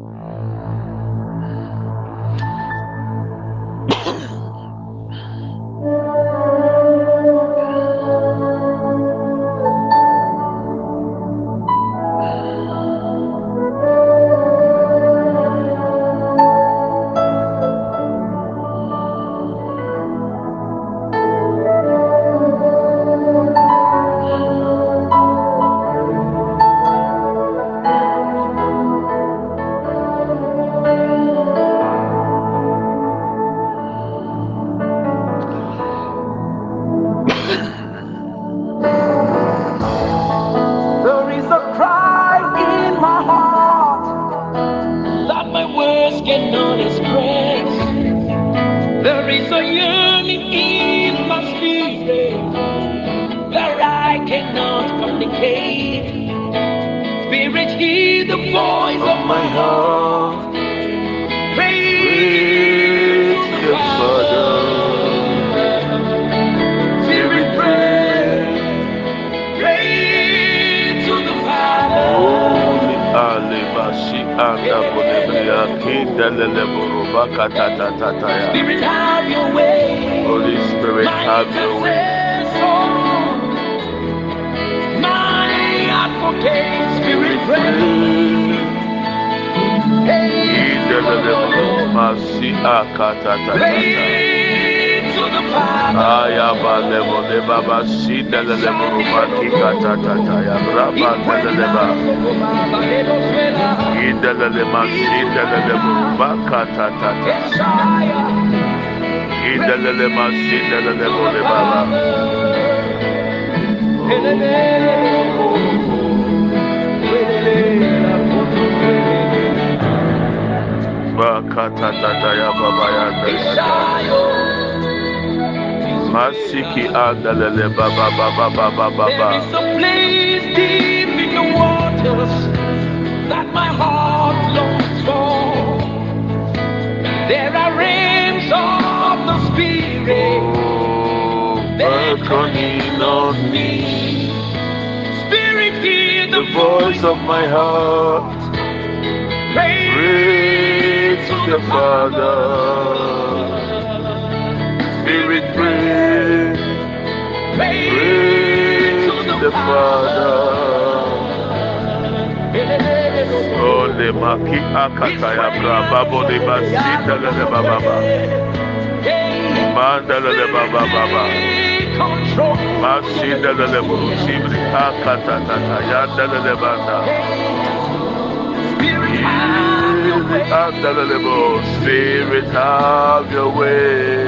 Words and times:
Oh. 0.00 0.57
Spirit, 78.50 78.80
have 78.82 79.30
your 79.30 79.54
way. 79.54 80.24
Holy 80.26 80.56
Spirit, 80.70 81.04
My 81.04 81.22
have 81.22 81.54
your 81.54 81.80
way. 81.80 82.44
My 85.00 85.46
advocate, 86.02 86.98
Spirit, 86.98 87.38
pray. 87.46 88.58
Hey, 90.06 90.68
Kindelele 98.28 98.72
Buruba 98.78 99.08
Masi 99.16 99.18
Akatatata. 106.28 107.18
pray 110.58 111.08
to 111.08 111.24
the 111.24 111.28
Father. 111.28 111.28
Ayaba 111.28 111.28
Lebo 111.28 111.32
de 111.32 111.40
Baba. 111.42 111.80
Bakatataya 121.18 122.48
Baba 122.54 122.86
Yanda. 122.94 124.27
Masiki 126.12 126.86
Andalele 126.88 127.68
Baba 127.76 128.10
Baba 128.16 128.50
Baba 128.56 128.90
There 129.06 129.18
Baba. 129.18 129.38
is 129.38 129.54
a 129.54 129.62
place 129.78 130.56
deep 130.56 131.08
in 131.08 131.34
the 131.34 131.42
waters 131.58 132.32
that 133.30 133.46
my 133.54 133.68
heart 133.68 134.38
longs 134.56 135.02
for. 135.06 136.04
There 137.28 137.54
are 137.56 137.76
realms 137.76 138.44
of 138.52 139.26
the 139.28 139.38
spirit 139.54 140.42
oh, 140.44 141.56
beckoning 141.78 143.02
on 143.02 143.50
me. 143.52 144.30
Spirit, 145.26 145.74
hear 145.84 146.26
The 146.30 146.42
the 146.42 146.52
voice 146.52 147.04
of 147.04 147.18
my 147.18 147.46
heart, 147.46 148.60
Pray 149.54 149.90
pray 149.92 151.16
to 151.28 151.36
the 151.52 151.60
Father. 151.68 153.27
Pray 157.58 159.06
to 159.06 159.14
the 159.42 159.50
Father. 159.50 160.34
Oh, 163.60 163.84
le 163.98 164.08
maki 164.12 164.58
akataya 164.82 165.46
bra 165.60 165.76
babo 165.90 166.20
de 166.28 166.38
basita 166.46 167.14
le 167.22 167.30
baba 167.52 167.76
ba. 167.84 167.96
Mandala 169.76 170.30
le 170.38 170.46
baba 170.54 170.82
baba. 170.94 171.22
Masida 172.82 173.50
le 173.58 173.66
le 173.72 173.80
buru 173.86 174.08
sibri 174.22 174.58
akatata 174.84 175.56
yanda. 175.90 177.38
Andalebo, 180.50 181.62
Spirit, 181.76 182.48
have 182.52 183.30
your 183.32 183.50
way. 183.50 184.27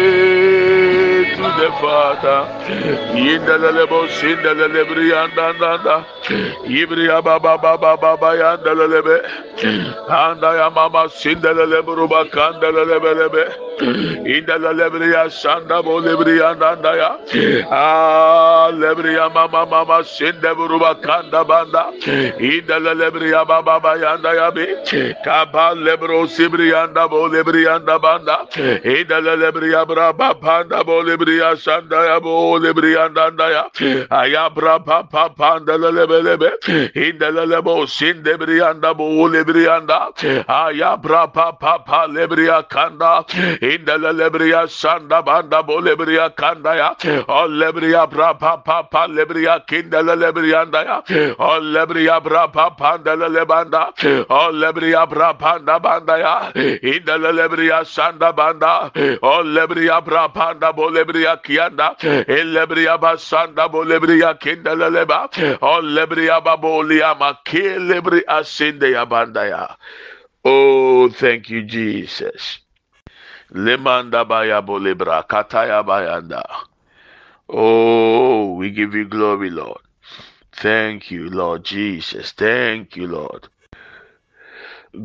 Father. 1.79 2.41
Yindelebo 3.15 4.07
sindelebri 4.07 5.15
andanda. 5.15 6.03
Ibriya 6.65 7.21
baba 7.25 7.57
baba 7.57 7.97
baba 8.01 8.35
yandelebe. 8.35 9.21
Anda 10.09 10.55
ya 10.55 10.69
mama 10.69 11.09
sindelebru 11.09 12.09
bakandelebe. 12.09 13.49
İndelelebriya 14.25 15.29
sanda 15.29 15.85
bo 15.85 16.03
lebriya 16.03 16.49
andanda 16.49 16.95
ya. 16.95 17.19
Ah 17.71 18.71
lebriya 18.81 19.29
mama 19.29 19.65
mama 19.65 20.03
sindebru 20.03 20.79
bakanda 20.79 21.47
banda. 21.47 21.93
İndelelebriya 22.39 23.47
baba 23.47 23.65
baba 23.83 23.95
yanda 23.97 24.33
ya 24.33 24.55
bi. 24.55 24.77
Kaba 25.25 25.75
lebro 25.85 26.27
sibriyanda 26.27 27.11
bo 27.11 27.33
lebriyanda 27.33 28.01
banda. 28.03 28.45
İndelelebriya 28.83 29.89
bra 29.89 30.19
baba 30.19 30.87
bo 30.87 31.07
lebriya 31.07 31.41
ya 31.41 31.55
sanda 31.63 31.99
ya 32.09 32.19
bo 32.19 32.57
lebriyanda 32.59 33.25
ya. 33.55 33.63
Ayabra 34.09 34.79
pa 34.85 35.03
pa 35.03 35.29
panda 35.29 35.77
lebe 35.77 36.49
indelele 36.95 37.61
bo 37.63 37.85
sinde 37.85 38.37
briyanda 38.41 38.93
bo 38.97 39.27
lebriyanda 39.27 39.99
ayabra 40.47 41.27
pa 41.33 41.51
pa 41.61 41.77
pa 41.87 42.07
lebriya 42.07 42.63
kanda 42.69 43.23
indelele 43.61 44.29
briya 44.33 44.67
sanda 44.67 45.21
banda 45.21 45.61
bo 45.67 45.79
lebriya 45.81 46.29
kanda 46.35 46.75
ya. 46.75 46.89
O 47.27 47.47
lebriya 47.47 48.09
bra 48.09 48.33
pa 48.33 48.57
pa 48.57 48.83
pa 48.83 49.07
lebriya 49.07 49.59
kindele 49.67 50.15
lebriyanda 50.15 50.81
ya. 50.83 50.97
O 51.39 51.59
lebriya 51.59 52.19
bra 52.23 52.47
pa 52.47 52.69
panda 52.71 53.15
lele 53.15 53.45
banda 53.45 53.93
o 54.29 54.51
lebriya 54.51 55.05
bra 55.09 55.33
panda 55.33 55.79
banda 55.79 56.17
ya. 56.17 56.51
İndelele 56.81 57.47
briya 57.51 57.85
sanda 57.85 58.37
banda 58.37 58.91
o 59.21 59.43
lebriya 59.43 60.01
bra 60.05 60.27
panda 60.33 60.77
bo 60.77 60.89
lebriya 60.89 61.41
kianda 61.51 61.95
basanda 63.01 63.69
makelebri 67.15 68.23
asinde 68.27 68.95
oh 70.45 71.09
thank 71.09 71.49
you 71.49 71.63
jesus. 71.63 72.59
Lemanda 73.53 74.25
baya 74.27 74.61
kataya 75.27 75.83
bayanda. 75.83 76.43
Oh 77.49 78.53
we 78.55 78.69
give 78.71 78.95
you 78.95 79.05
glory 79.05 79.49
lord. 79.49 79.81
Thank 80.53 81.11
you 81.11 81.29
lord 81.29 81.65
jesus. 81.65 82.31
Thank 82.31 82.95
you 82.95 83.07
lord. 83.07 83.47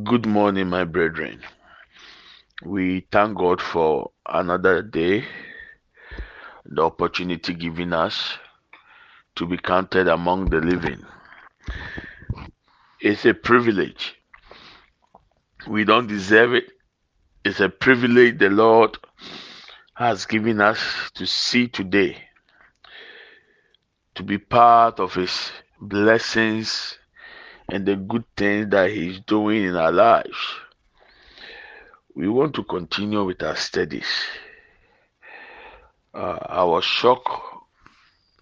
Good 0.04 0.26
morning 0.26 0.68
my 0.68 0.84
brethren. 0.84 1.40
We 2.64 3.06
thank 3.12 3.38
god 3.38 3.60
for 3.60 4.10
another 4.28 4.82
day 4.82 5.24
the 6.68 6.82
opportunity 6.82 7.54
given 7.54 7.92
us 7.92 8.38
to 9.36 9.46
be 9.46 9.56
counted 9.58 10.08
among 10.08 10.46
the 10.46 10.60
living. 10.60 11.04
It's 13.00 13.24
a 13.24 13.34
privilege. 13.34 14.16
We 15.68 15.84
don't 15.84 16.06
deserve 16.06 16.54
it. 16.54 16.64
It's 17.44 17.60
a 17.60 17.68
privilege 17.68 18.38
the 18.38 18.50
Lord 18.50 18.98
has 19.94 20.26
given 20.26 20.60
us 20.60 21.10
to 21.14 21.26
see 21.26 21.68
today, 21.68 22.16
to 24.14 24.22
be 24.22 24.38
part 24.38 24.98
of 24.98 25.14
His 25.14 25.52
blessings 25.80 26.98
and 27.70 27.86
the 27.86 27.96
good 27.96 28.24
things 28.36 28.70
that 28.70 28.90
He's 28.90 29.20
doing 29.20 29.64
in 29.64 29.76
our 29.76 29.92
lives. 29.92 30.36
We 32.14 32.28
want 32.28 32.54
to 32.54 32.64
continue 32.64 33.24
with 33.24 33.42
our 33.42 33.56
studies. 33.56 34.06
Uh, 36.16 36.38
I 36.46 36.64
was 36.64 36.82
shocked 36.84 37.28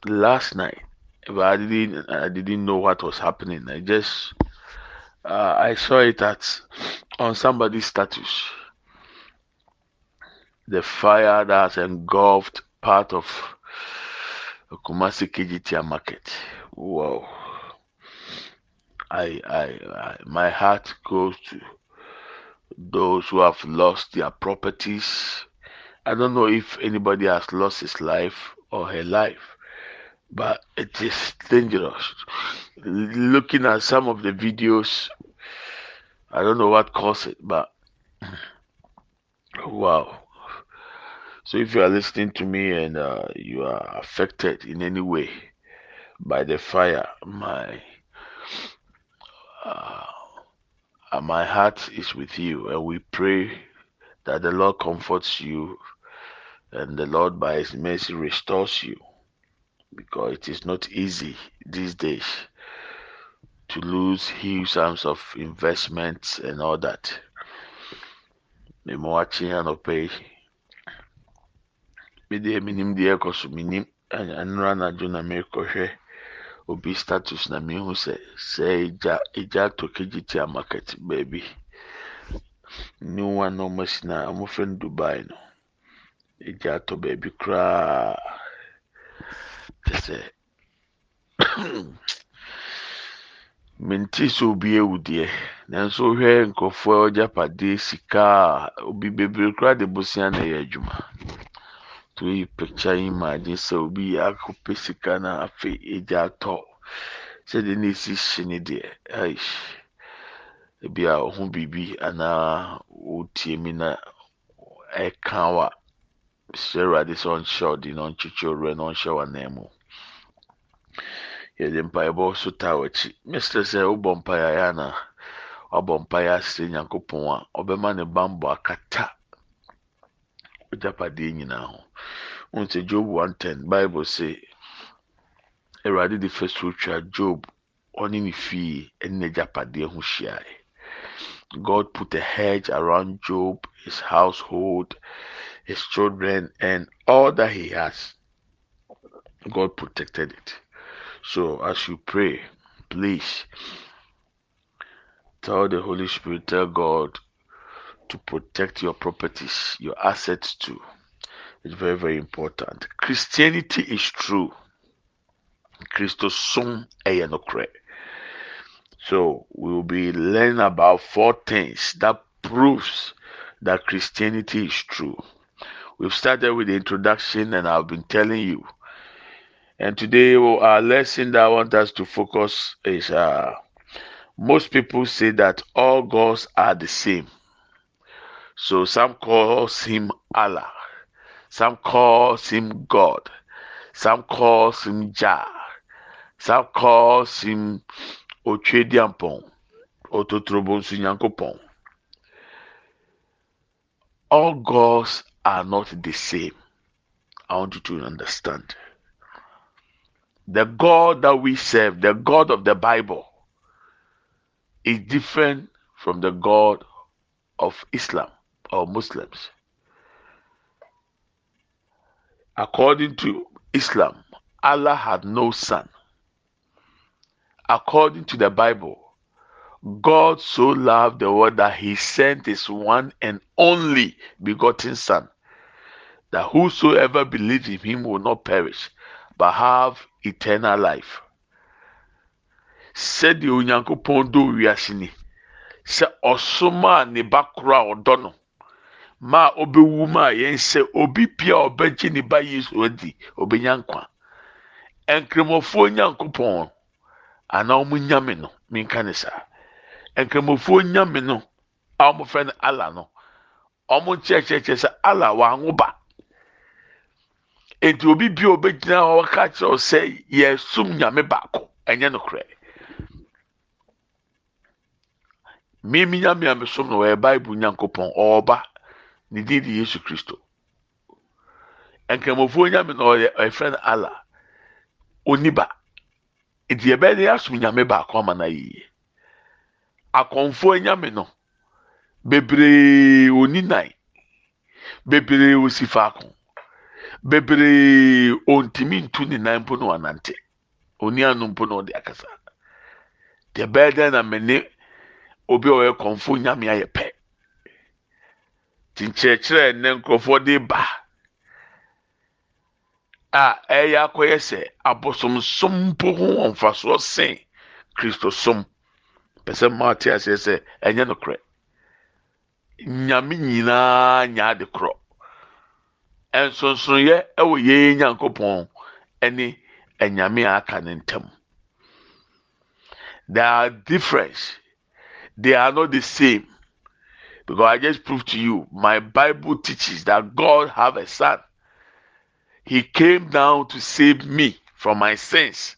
last 0.06 0.54
night, 0.54 0.82
but 1.26 1.42
I 1.42 1.56
didn't. 1.56 2.08
I 2.08 2.28
didn't 2.28 2.64
know 2.64 2.76
what 2.76 3.02
was 3.02 3.18
happening. 3.18 3.68
I 3.68 3.80
just 3.80 4.32
uh, 5.24 5.56
I 5.58 5.74
saw 5.74 5.98
it 5.98 6.22
at 6.22 6.60
on 7.18 7.34
somebody's 7.34 7.86
status. 7.86 8.44
The 10.68 10.82
fire 10.82 11.44
that 11.44 11.72
has 11.72 11.84
engulfed 11.84 12.62
part 12.80 13.12
of 13.12 13.26
Kumasi 14.86 15.28
Kejetia 15.28 15.84
market. 15.84 16.30
Wow. 16.76 17.28
I, 19.10 19.40
I, 19.46 19.64
I, 19.64 20.16
my 20.26 20.50
heart 20.50 20.94
goes 21.04 21.36
to 21.50 21.60
those 22.76 23.28
who 23.28 23.40
have 23.40 23.62
lost 23.64 24.12
their 24.12 24.30
properties, 24.30 25.44
I 26.06 26.14
don't 26.14 26.34
know 26.34 26.46
if 26.46 26.76
anybody 26.82 27.26
has 27.26 27.50
lost 27.50 27.80
his 27.80 27.98
life 27.98 28.54
or 28.70 28.86
her 28.88 29.04
life, 29.04 29.56
but 30.30 30.60
it 30.76 31.00
is 31.00 31.32
dangerous. 31.48 32.14
Looking 32.84 33.64
at 33.64 33.82
some 33.82 34.08
of 34.08 34.22
the 34.22 34.32
videos, 34.32 35.08
I 36.30 36.42
don't 36.42 36.58
know 36.58 36.68
what 36.68 36.92
caused 36.92 37.28
it, 37.28 37.38
but 37.40 37.70
wow. 39.66 40.18
So 41.44 41.56
if 41.56 41.74
you 41.74 41.82
are 41.82 41.88
listening 41.88 42.32
to 42.32 42.44
me 42.44 42.72
and 42.72 42.98
uh, 42.98 43.28
you 43.34 43.62
are 43.62 43.98
affected 43.98 44.64
in 44.66 44.82
any 44.82 45.00
way 45.00 45.30
by 46.20 46.44
the 46.44 46.58
fire, 46.58 47.08
my 47.24 47.82
uh, 49.64 50.04
my 51.22 51.46
heart 51.46 51.88
is 51.96 52.14
with 52.14 52.38
you, 52.38 52.68
and 52.68 52.84
we 52.84 52.98
pray 52.98 53.50
that 54.24 54.42
the 54.42 54.50
Lord 54.50 54.78
comforts 54.80 55.40
you 55.40 55.78
and 56.74 56.98
the 56.98 57.06
Lord 57.06 57.38
by 57.38 57.56
His 57.56 57.72
mercy 57.74 58.14
restores 58.14 58.82
you 58.82 58.96
because 59.94 60.34
it 60.34 60.48
is 60.48 60.66
not 60.66 60.88
easy 60.90 61.36
these 61.64 61.94
days 61.94 62.26
to 63.68 63.80
lose 63.80 64.28
huge 64.28 64.70
sums 64.70 65.04
of 65.04 65.20
investments 65.36 66.38
and 66.40 66.60
all 66.60 66.76
that. 66.78 67.18
Memo 68.84 69.10
watching 69.10 69.52
and 69.52 69.82
pay. 69.82 70.10
Mede 72.28 72.62
minim 72.62 72.94
deɛ 72.96 73.16
ɛkɔ 73.18 73.34
so 73.34 73.48
minim. 73.48 73.86
Nnora 74.12 74.72
anadwo 74.72 75.08
na 75.10 75.22
merekɔhwɛ 75.22 75.90
obi 76.68 76.94
status 76.94 77.48
na 77.50 77.58
mehu 77.60 77.92
sɛ 77.94 78.14
sɛ 78.50 78.64
egya 78.84 79.18
egya 79.40 79.62
atɔ 79.68 79.86
kegye 79.94 80.46
market 80.54 80.94
baabi 80.98 81.42
new 83.00 83.26
one 83.26 83.60
asi 83.82 84.06
na 84.06 84.26
fɛ 84.54 84.62
no 84.68 84.76
Dubai 84.76 85.28
no 85.28 85.36
egya 86.48 86.70
atɔ 86.78 86.94
baabi 87.02 87.30
koraa 87.40 88.16
kyɛ 89.84 89.96
sɛ 90.04 90.16
mente 93.86 94.24
sɛ 94.36 94.44
obi 94.52 94.68
ewu 94.80 94.96
nanso 95.70 96.02
hwɛ 96.16 96.30
nkurɔfoɔ 96.48 96.94
a 97.04 97.78
sika. 97.78 98.24
A 98.78 98.82
obi 98.90 99.08
bebree 99.16 99.52
koraa 99.56 99.78
de 99.78 99.86
bosia 99.86 100.30
na 100.30 100.38
ɛyɛ 100.38 100.58
adwuma. 100.62 100.96
To 102.16 102.26
yi 102.28 102.46
yi 103.02 103.10
ma 103.10 103.26
agye 103.34 103.54
sɛ 103.66 103.74
obi 103.86 104.04
akɔpɛ 104.26 104.72
sika 104.84 105.18
na 105.18 105.30
afei 105.44 105.76
egya 105.96 106.20
atɔ. 106.28 106.54
Sɛdeɛ 107.48 107.76
na 107.80 107.86
esi 107.88 108.14
hye 108.14 108.44
ne 108.46 108.58
deɛ. 108.60 108.82
Aish. 109.20 109.50
Ebi 110.84 111.02
a 111.06 111.14
ɔho 111.26 111.42
biribi 111.52 111.96
anaa 112.00 112.78
wotie 112.90 113.56
mi 113.58 113.72
na 113.72 113.96
ɛka 114.96 115.40
wa. 115.56 115.68
Hyɛ 116.54 116.80
awurade 116.84 117.14
sɛ 117.20 117.28
ɔnhyɛ 117.36 117.64
ɔde 117.72 117.90
na 117.94 118.02
ɔnkyekyɛ 118.08 118.46
owurɛ 118.52 118.70
na 118.76 118.82
ɔnhyɛ 118.90 119.10
w'anan 119.16 119.48
mu 119.54 119.64
yɛde 121.58 121.80
mpaebɔ 121.88 122.24
so 122.36 122.50
taa 122.50 122.74
w'akyi 122.78 123.08
mesrɛ 123.30 123.60
sɛ 123.70 123.78
wobɔ 123.90 124.10
mpaeɛ 124.20 124.50
ana 124.68 124.86
wabɔ 125.72 125.94
mpaeɛ 126.04 126.30
asrɛ 126.38 126.64
nyankopɔn 126.72 127.24
a 127.34 127.36
ɔbɛma 127.60 127.88
ne 127.96 128.04
bambɔ 128.14 128.46
akata 128.56 129.04
ogyapadeɛ 130.72 131.30
nyinaa 131.38 131.66
ho? 131.70 131.80
Wohu 132.52 132.86
job 132.86 133.06
110 133.06 133.68
bible 133.68 134.04
se 134.04 134.28
awurade 135.84 136.20
de 136.20 136.28
fa 136.28 136.46
so 136.48 136.70
twa 136.72 137.00
job 137.00 137.46
ɔne 137.98 138.22
ne 138.22 138.32
fie 138.32 138.92
ne 139.02 139.08
n'agyapadeɛ 139.28 139.86
ho 139.92 140.00
hyiae 140.00 140.54
god 141.62 141.92
put 141.92 142.14
a 142.14 142.20
hedge 142.20 142.68
around 142.70 143.20
job 143.22 143.66
his 143.84 144.00
household 144.00 144.96
his 145.64 145.82
children 145.82 146.50
and 146.60 146.88
all 147.06 147.32
that 147.32 147.50
he 147.52 147.68
has 147.68 148.14
god 149.50 149.76
protected 149.76 150.32
it 150.32 150.54
so 151.26 151.64
as 151.64 151.88
you 151.88 151.96
pray, 151.96 152.42
please 152.90 153.46
tell 155.40 155.68
the 155.68 155.80
Holy 155.80 156.06
Spirit, 156.06 156.46
tell 156.46 156.66
God 156.66 157.18
to 158.10 158.18
protect 158.18 158.82
your 158.82 158.92
properties, 158.92 159.76
your 159.80 159.98
assets 159.98 160.54
too. 160.54 160.80
It's 161.64 161.74
very, 161.74 161.96
very 161.96 162.18
important. 162.18 162.86
Christianity 162.98 163.82
is 163.82 164.02
true. 164.02 164.52
Christosum 165.94 166.86
eyenokre. 167.06 167.66
So 169.06 169.46
we 169.50 169.72
will 169.72 169.82
be 169.82 170.12
learning 170.12 170.60
about 170.60 171.00
four 171.00 171.38
things 171.46 171.94
that 172.00 172.22
proves 172.42 173.14
that 173.62 173.86
Christianity 173.86 174.66
is 174.66 174.74
true. 174.74 175.16
We've 175.98 176.14
started 176.14 176.54
with 176.54 176.66
the 176.68 176.74
introduction 176.74 177.54
and 177.54 177.66
I've 177.68 177.86
been 177.86 178.04
telling 178.04 178.40
you 178.40 178.64
and 179.78 179.98
today, 179.98 180.36
our 180.36 180.80
lesson 180.80 181.32
that 181.32 181.42
I 181.42 181.48
want 181.48 181.74
us 181.74 181.90
to 181.92 182.04
focus 182.04 182.76
is 182.84 183.10
uh, 183.10 183.54
most 184.38 184.70
people 184.70 185.04
say 185.04 185.30
that 185.32 185.62
all 185.74 186.02
gods 186.02 186.46
are 186.56 186.76
the 186.76 186.86
same. 186.86 187.26
So 188.56 188.84
some 188.84 189.14
calls 189.14 189.82
him 189.82 190.12
Allah, 190.32 190.70
some 191.48 191.76
calls 191.76 192.48
him 192.48 192.86
God, 192.88 193.28
some 193.92 194.22
calls 194.22 194.84
him 194.84 195.12
Jah, 195.12 195.44
some 196.38 196.68
calls 196.72 197.42
him 197.42 197.82
Otwediampon, 198.46 199.42
Ototrobonsu 200.12 200.98
Nyankopon. 200.98 201.58
All 204.30 204.54
gods 204.54 205.24
are 205.44 205.64
not 205.64 205.92
the 206.02 206.12
same. 206.12 206.54
I 207.48 207.56
want 207.56 207.74
you 207.74 207.80
to 207.82 208.00
understand. 208.00 208.74
The 210.48 210.64
God 210.64 211.22
that 211.22 211.36
we 211.36 211.56
serve, 211.56 212.00
the 212.00 212.12
God 212.14 212.50
of 212.50 212.64
the 212.64 212.74
Bible, 212.74 213.26
is 214.84 215.00
different 215.00 215.70
from 215.96 216.20
the 216.20 216.30
God 216.30 216.84
of 217.58 217.84
Islam 217.92 218.30
or 218.72 218.86
Muslims. 218.86 219.50
According 222.56 223.16
to 223.16 223.46
Islam, 223.72 224.24
Allah 224.62 224.94
had 224.94 225.24
no 225.24 225.50
son. 225.50 225.88
According 227.68 228.24
to 228.26 228.36
the 228.36 228.50
Bible, 228.50 228.98
God 230.00 230.40
so 230.40 230.68
loved 230.68 231.20
the 231.20 231.30
world 231.30 231.58
that 231.58 231.74
he 231.74 231.94
sent 231.94 232.46
his 232.46 232.70
one 232.70 233.12
and 233.20 233.40
only 233.58 234.16
begotten 234.42 234.96
Son, 234.96 235.28
that 236.34 236.50
whosoever 236.50 237.24
believes 237.24 237.68
in 237.68 237.78
him 237.78 238.02
will 238.02 238.18
not 238.18 238.44
perish, 238.44 238.90
but 239.38 239.52
have 239.52 240.04
eternal 240.24 240.76
life. 240.76 241.20
Sɛdeɛ 242.92 243.50
onyankopɔn 243.58 244.32
dɔ 244.32 244.42
wiase 244.58 244.94
ni 244.94 245.10
sɛ 245.84 246.06
ɔsoma 246.24 247.08
ne 247.08 247.22
ba 247.22 247.48
koro 247.54 247.94
ɔdɔ 247.94 248.22
no 248.22 248.34
ma 249.20 249.50
ɔbɛwu 249.50 250.08
ma 250.10 250.30
yɛn 250.32 250.58
sɛ 250.58 250.82
obi 250.94 251.28
pia 251.28 251.54
a 251.54 251.70
ɔbɛgye 251.70 252.10
ne 252.12 252.20
ba 252.22 252.40
yesu 252.42 252.82
adi 252.84 253.14
ɔbɛnya 253.38 253.78
nkwa. 253.84 254.06
Nkramofoɔ 255.06 255.94
nyankopɔn 255.94 256.70
anaa 257.48 257.78
ɔmo 257.84 257.96
nyame 258.08 258.34
no 258.40 258.50
minka 258.70 259.04
ne 259.04 259.12
saa. 259.12 259.42
Nkramofoɔ 260.16 260.82
nyame 260.82 261.22
no 261.22 261.42
a 262.00 262.12
fɛ 262.12 262.46
no 262.46 262.52
ala 262.60 262.90
no 262.90 263.08
ɔmo 263.88 264.16
kyerɛkyerɛkyerɛ 264.18 264.78
sɛ 264.82 264.94
ala 265.04 265.30
wɔanwo 265.30 265.76
ba. 265.76 265.93
Eti 267.80 268.06
obi 268.06 268.28
bi 268.28 268.44
a 268.44 268.48
obegyina 268.54 268.98
hɔ 269.00 269.22
ɔka 269.22 269.42
kyerɛw 269.54 269.76
sɛ 269.78 270.00
yɛsum 270.30 270.88
nyame 270.98 271.22
baako. 271.22 271.70
Ɛnyɛ 271.86 272.10
nokorɛ. 272.12 272.42
Mímí 275.84 276.20
nyame 276.20 276.46
a 276.50 276.54
mesom 276.54 276.88
no 276.88 276.98
ɔyɛ 277.00 277.16
baibu 277.20 277.54
nyankopɔn 277.54 278.12
ɔɔba. 278.16 278.62
Ne 279.30 279.42
din 279.42 279.62
de 279.62 279.70
yesu 279.70 279.98
kristo. 280.00 280.38
Nkramofoɔ 282.08 282.70
nyame 282.70 282.92
na 282.96 283.04
ɔyɛ 283.04 283.28
ɔyɛfrɛ 283.36 283.70
no 283.72 283.78
allah 283.82 284.24
oniba 285.26 285.68
eti 286.68 286.88
yɛbɛyɛ 286.90 287.16
de 287.16 287.22
yɛasom 287.24 287.58
nyame 287.58 287.84
baako 287.88 288.18
ama 288.18 288.34
na 288.34 288.44
yie 288.46 288.84
akɔnfoɔ 290.14 290.82
nyame 290.82 291.10
no 291.12 291.28
bebree 292.24 293.30
oni 293.30 293.62
nan 293.62 293.88
bebree 295.06 295.54
osi 295.54 295.86
faako 295.86 296.33
bebree 297.24 298.32
ontumi 298.46 299.00
ntu 299.00 299.24
ne 299.24 299.38
nan 299.38 299.62
mpo 299.62 299.76
na 299.76 299.86
ɔnante 299.96 300.34
oni 301.04 301.24
ano 301.24 301.48
mpo 301.48 301.66
na 301.66 301.74
ɔde 301.80 301.92
akasa. 301.98 302.28
Deɛ 303.54 303.66
bɛyɛ 303.72 303.90
dɛ 303.96 304.04
na 304.12 304.22
mene 304.22 304.56
obi 305.48 305.68
a 305.68 305.72
ɔyɛ 305.72 305.92
kɔnfo 306.00 306.36
nyame 306.42 306.66
ayɛ 306.68 306.86
pɛ? 306.96 307.04
Nkyerɛkyerɛ 308.96 309.76
ne 309.80 309.88
nkurɔfoɔ 309.94 310.44
de 310.44 310.58
ba 310.58 310.80
a 313.32 313.44
ɛyɛ 313.68 313.98
akɔyɛ 314.06 314.38
sɛ 314.38 314.60
abosomsom 314.84 315.74
mpo 315.90 316.08
ho 316.18 316.26
ɔmfasoɔ 316.46 317.00
sen 317.00 317.38
kristosom. 317.96 318.64
Pɛ 319.44 319.52
sɛ 319.58 319.66
mmaa 319.72 319.94
te 319.98 320.10
aseɛ 320.10 320.36
sɛ 320.36 320.54
ɛnyɛ 320.82 321.06
no 321.08 321.14
korɛ 321.14 321.36
nyame 322.84 323.34
nyinaa 323.38 324.26
nya 324.28 324.50
ade 324.50 324.66
korɔ. 324.66 324.92
Nsonsonoyɛ 326.34 327.16
wɔ 327.48 327.56
yɛn 327.66 327.98
nyankopɔn 327.98 328.68
ne 329.36 329.46
nyame 330.00 330.42
a 330.44 330.56
aka 330.56 330.80
ne 330.80 330.94
ntam. 330.96 331.30
There 333.28 333.46
are 333.46 333.70
difference. 333.70 334.56
They 335.36 335.54
are 335.54 335.72
not 335.72 335.92
the 335.92 336.02
same. 336.02 336.46
Because 337.46 337.66
i 337.66 337.78
just 337.78 338.04
proved 338.04 338.28
to 338.28 338.38
you 338.38 338.66
my 338.72 339.00
bible 339.00 339.58
teaches 339.58 340.04
that 340.04 340.34
god 340.34 340.70
have 340.70 340.96
a 340.96 341.06
son. 341.06 341.38
He 342.64 342.82
came 342.82 343.28
down 343.30 343.68
to 343.68 343.80
save 343.80 344.26
me 344.26 344.58
from 344.74 344.98
my 344.98 345.14
sins. 345.14 345.76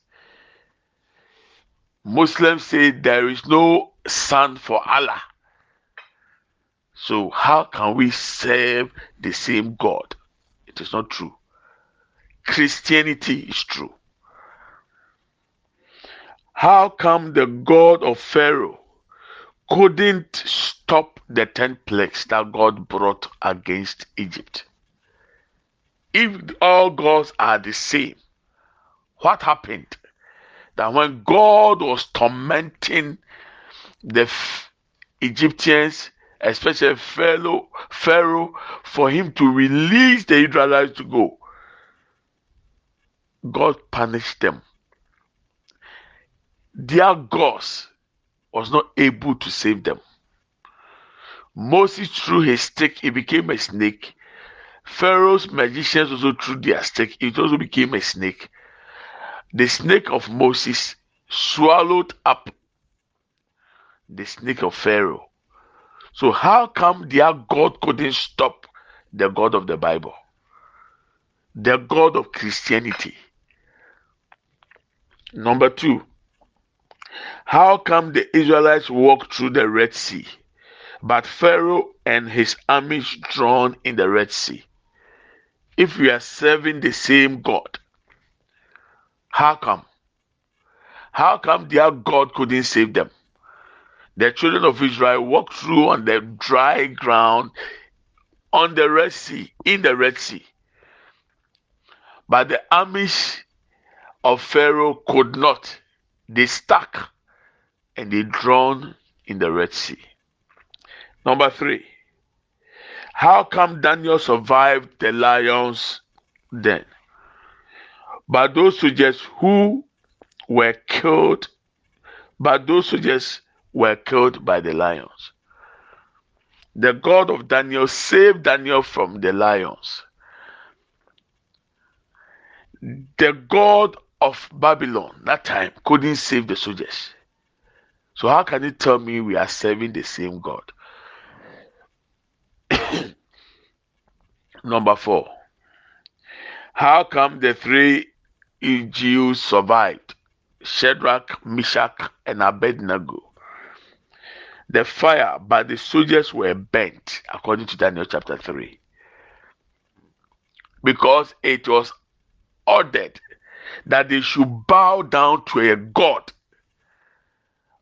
Muslims 2.04 2.64
say 2.64 2.92
there 2.92 3.28
is 3.28 3.44
no 3.46 3.92
son 4.06 4.56
for 4.56 4.80
allah. 4.88 5.20
So 6.94 7.30
how 7.30 7.64
can 7.64 7.94
we 7.94 8.10
serve 8.10 8.90
the 9.20 9.32
same 9.32 9.74
god 9.74 10.15
it 10.76 10.82
is 10.82 10.92
not 10.92 11.10
true. 11.10 11.34
Christianity 12.46 13.40
is 13.40 13.64
true. 13.64 13.92
How 16.52 16.88
come 16.90 17.32
the 17.32 17.46
God 17.46 18.02
of 18.02 18.18
Pharaoh 18.18 18.80
couldn't 19.70 20.36
stop 20.36 21.18
the 21.28 21.46
ten 21.46 21.78
plagues 21.86 22.24
that 22.26 22.52
God 22.52 22.88
brought 22.88 23.26
against 23.42 24.06
Egypt? 24.16 24.64
If 26.12 26.40
all 26.60 26.90
gods 26.90 27.32
are 27.38 27.58
the 27.58 27.72
same, 27.72 28.16
what 29.18 29.42
happened? 29.42 29.96
That 30.76 30.92
when 30.92 31.22
God 31.24 31.80
was 31.80 32.06
tormenting 32.06 33.18
the 34.02 34.30
Egyptians, 35.20 36.10
especially 36.40 36.96
Pharaoh, 36.96 37.68
Pharaoh, 37.90 38.54
for 38.84 39.10
him 39.10 39.32
to 39.32 39.50
release 39.50 40.24
the 40.24 40.44
Israelites 40.44 40.96
to 40.98 41.04
go. 41.04 41.38
God 43.50 43.76
punished 43.90 44.40
them 44.40 44.62
their 46.76 47.14
God 47.14 47.64
was 48.52 48.70
not 48.70 48.90
able 48.96 49.34
to 49.36 49.50
save 49.50 49.82
them. 49.82 50.00
Moses 51.54 52.08
threw 52.10 52.42
his 52.42 52.60
stick, 52.60 53.02
it 53.02 53.12
became 53.12 53.48
a 53.48 53.56
snake. 53.56 54.14
Pharaoh's 54.84 55.50
magicians 55.50 56.12
also 56.12 56.34
threw 56.34 56.56
their 56.56 56.82
stick, 56.82 57.16
it 57.20 57.38
also 57.38 57.56
became 57.56 57.94
a 57.94 58.00
snake. 58.00 58.50
The 59.54 59.66
snake 59.66 60.10
of 60.10 60.28
Moses 60.28 60.96
swallowed 61.30 62.12
up 62.26 62.50
the 64.08 64.26
snake 64.26 64.62
of 64.62 64.74
Pharaoh. 64.74 65.25
So, 66.16 66.32
how 66.32 66.66
come 66.66 67.10
their 67.10 67.34
God 67.34 67.78
couldn't 67.82 68.14
stop 68.14 68.66
the 69.12 69.28
God 69.28 69.54
of 69.54 69.66
the 69.66 69.76
Bible? 69.76 70.14
The 71.54 71.76
God 71.76 72.16
of 72.16 72.32
Christianity. 72.32 73.14
Number 75.34 75.68
two, 75.68 76.02
how 77.44 77.76
come 77.76 78.14
the 78.14 78.34
Israelites 78.34 78.88
walked 78.88 79.34
through 79.34 79.50
the 79.50 79.68
Red 79.68 79.92
Sea, 79.92 80.26
but 81.02 81.26
Pharaoh 81.26 81.90
and 82.06 82.30
his 82.30 82.56
armies 82.66 83.14
drowned 83.28 83.76
in 83.84 83.96
the 83.96 84.08
Red 84.08 84.32
Sea? 84.32 84.64
If 85.76 85.98
we 85.98 86.08
are 86.08 86.20
serving 86.20 86.80
the 86.80 86.92
same 86.92 87.42
God, 87.42 87.78
how 89.28 89.56
come? 89.56 89.84
How 91.12 91.36
come 91.36 91.68
their 91.68 91.90
God 91.90 92.32
couldn't 92.32 92.64
save 92.64 92.94
them? 92.94 93.10
The 94.16 94.32
children 94.32 94.64
of 94.64 94.82
Israel 94.82 95.22
walked 95.22 95.54
through 95.54 95.88
on 95.88 96.04
the 96.04 96.20
dry 96.20 96.86
ground 96.86 97.50
on 98.52 98.74
the 98.74 98.90
Red 98.90 99.12
Sea, 99.12 99.52
in 99.64 99.82
the 99.82 99.94
Red 99.94 100.18
Sea. 100.18 100.44
But 102.28 102.48
the 102.48 102.62
armies 102.70 103.42
of 104.24 104.40
Pharaoh 104.40 104.94
could 105.06 105.36
not. 105.36 105.78
They 106.28 106.46
stuck 106.46 107.10
and 107.96 108.10
they 108.10 108.22
drowned 108.22 108.94
in 109.26 109.38
the 109.38 109.52
Red 109.52 109.74
Sea. 109.74 109.98
Number 111.24 111.50
three, 111.50 111.84
how 113.12 113.44
come 113.44 113.80
Daniel 113.80 114.18
survived 114.18 114.98
the 114.98 115.12
lions 115.12 116.00
then? 116.50 116.84
But 118.28 118.54
those 118.54 118.78
soldiers 118.78 119.20
who 119.38 119.84
were 120.48 120.74
killed, 120.88 121.48
but 122.40 122.66
those 122.66 122.88
soldiers 122.88 123.40
were 123.76 123.94
killed 123.94 124.42
by 124.42 124.58
the 124.58 124.72
lions. 124.72 125.32
The 126.74 126.94
God 126.94 127.28
of 127.28 127.46
Daniel 127.46 127.86
saved 127.86 128.42
Daniel 128.44 128.82
from 128.82 129.20
the 129.20 129.34
lions. 129.34 130.02
The 132.80 133.34
God 133.34 133.98
of 134.22 134.48
Babylon 134.54 135.20
that 135.26 135.44
time 135.44 135.72
couldn't 135.84 136.16
save 136.16 136.46
the 136.46 136.56
soldiers. 136.56 137.10
So 138.14 138.28
how 138.28 138.44
can 138.44 138.62
you 138.62 138.70
tell 138.70 138.98
me 138.98 139.20
we 139.20 139.36
are 139.36 139.46
serving 139.46 139.92
the 139.92 140.04
same 140.04 140.40
God? 140.40 140.72
Number 144.64 144.96
four. 144.96 145.28
How 146.72 147.04
come 147.04 147.40
the 147.40 147.52
three 147.52 148.06
Jews 148.62 149.42
survived? 149.42 150.14
Shadrach, 150.62 151.44
Meshach, 151.44 152.10
and 152.24 152.42
Abednego. 152.42 153.25
The 154.76 154.84
fire, 154.84 155.38
but 155.40 155.68
the 155.68 155.78
soldiers 155.78 156.34
were 156.34 156.52
burnt, 156.52 157.22
according 157.32 157.64
to 157.68 157.78
Daniel 157.78 158.04
chapter 158.04 158.36
3. 158.36 158.78
Because 160.84 161.34
it 161.42 161.66
was 161.66 161.94
ordered 162.66 163.18
that 163.86 164.10
they 164.10 164.20
should 164.20 164.66
bow 164.66 165.00
down 165.00 165.46
to 165.46 165.60
a 165.60 165.76
God. 165.76 166.30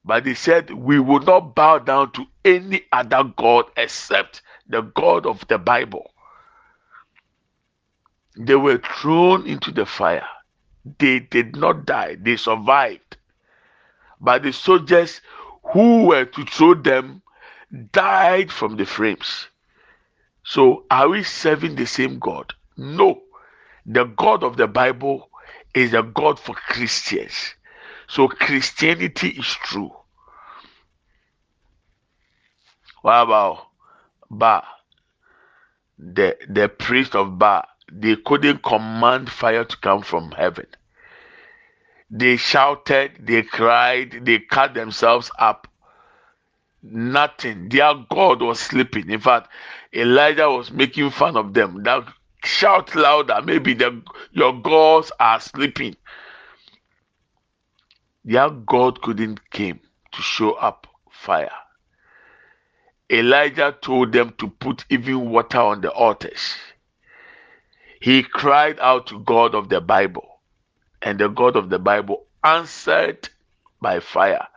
But 0.04 0.22
they 0.22 0.34
said, 0.34 0.70
We 0.70 1.00
will 1.00 1.18
not 1.18 1.56
bow 1.56 1.80
down 1.80 2.12
to 2.12 2.26
any 2.44 2.82
other 2.92 3.24
God 3.24 3.64
except 3.76 4.42
the 4.68 4.82
God 4.82 5.26
of 5.26 5.44
the 5.48 5.58
Bible. 5.58 6.12
They 8.36 8.54
were 8.54 8.78
thrown 8.78 9.48
into 9.48 9.72
the 9.72 9.84
fire. 9.84 10.28
They 11.00 11.18
did 11.18 11.56
not 11.56 11.86
die, 11.86 12.18
they 12.20 12.36
survived. 12.36 13.16
But 14.20 14.44
the 14.44 14.52
soldiers 14.52 15.20
who 15.72 16.04
were 16.04 16.24
to 16.24 16.44
throw 16.44 16.74
them 16.74 17.22
died 17.92 18.52
from 18.52 18.76
the 18.76 18.86
flames. 18.86 19.48
So, 20.44 20.84
are 20.90 21.08
we 21.08 21.22
serving 21.24 21.76
the 21.76 21.86
same 21.86 22.18
God? 22.18 22.52
No. 22.76 23.22
The 23.86 24.04
God 24.04 24.44
of 24.44 24.56
the 24.56 24.66
Bible 24.66 25.30
is 25.74 25.92
a 25.92 26.02
God 26.02 26.38
for 26.38 26.54
Christians. 26.54 27.54
So 28.06 28.28
Christianity 28.28 29.28
is 29.28 29.46
true. 29.46 29.90
What 33.02 33.22
about 33.22 33.66
Baal? 34.30 34.64
The 35.98 36.36
the 36.48 36.68
priest 36.68 37.14
of 37.14 37.38
Baal, 37.38 37.64
they 37.92 38.16
couldn't 38.16 38.62
command 38.62 39.30
fire 39.30 39.64
to 39.64 39.76
come 39.78 40.02
from 40.02 40.32
heaven. 40.32 40.66
They 42.16 42.36
shouted, 42.36 43.12
they 43.18 43.42
cried, 43.42 44.20
they 44.24 44.38
cut 44.38 44.74
themselves 44.74 45.30
up. 45.38 45.66
Nothing. 46.82 47.68
Their 47.70 47.94
God 48.10 48.40
was 48.42 48.60
sleeping. 48.60 49.10
In 49.10 49.20
fact, 49.20 49.48
Elijah 49.92 50.48
was 50.48 50.70
making 50.70 51.10
fun 51.10 51.36
of 51.36 51.54
them. 51.54 51.82
That 51.82 52.04
Shout 52.44 52.94
louder. 52.94 53.40
Maybe 53.42 53.72
the, 53.72 54.02
your 54.32 54.52
gods 54.60 55.10
are 55.18 55.40
sleeping. 55.40 55.96
Their 58.24 58.50
God 58.50 59.00
couldn't 59.00 59.50
came 59.50 59.80
to 60.12 60.22
show 60.22 60.52
up 60.52 60.86
fire. 61.10 61.50
Elijah 63.10 63.76
told 63.80 64.12
them 64.12 64.34
to 64.38 64.48
put 64.48 64.84
even 64.90 65.30
water 65.30 65.58
on 65.60 65.80
the 65.80 65.90
altars. 65.90 66.54
He 68.00 68.22
cried 68.22 68.78
out 68.78 69.06
to 69.08 69.20
God 69.20 69.54
of 69.54 69.70
the 69.70 69.80
Bible, 69.80 70.33
and 71.04 71.20
the 71.20 71.28
God 71.28 71.54
of 71.54 71.68
the 71.68 71.78
Bible 71.78 72.24
answered 72.42 73.28
by 73.80 74.00
fire 74.00 74.48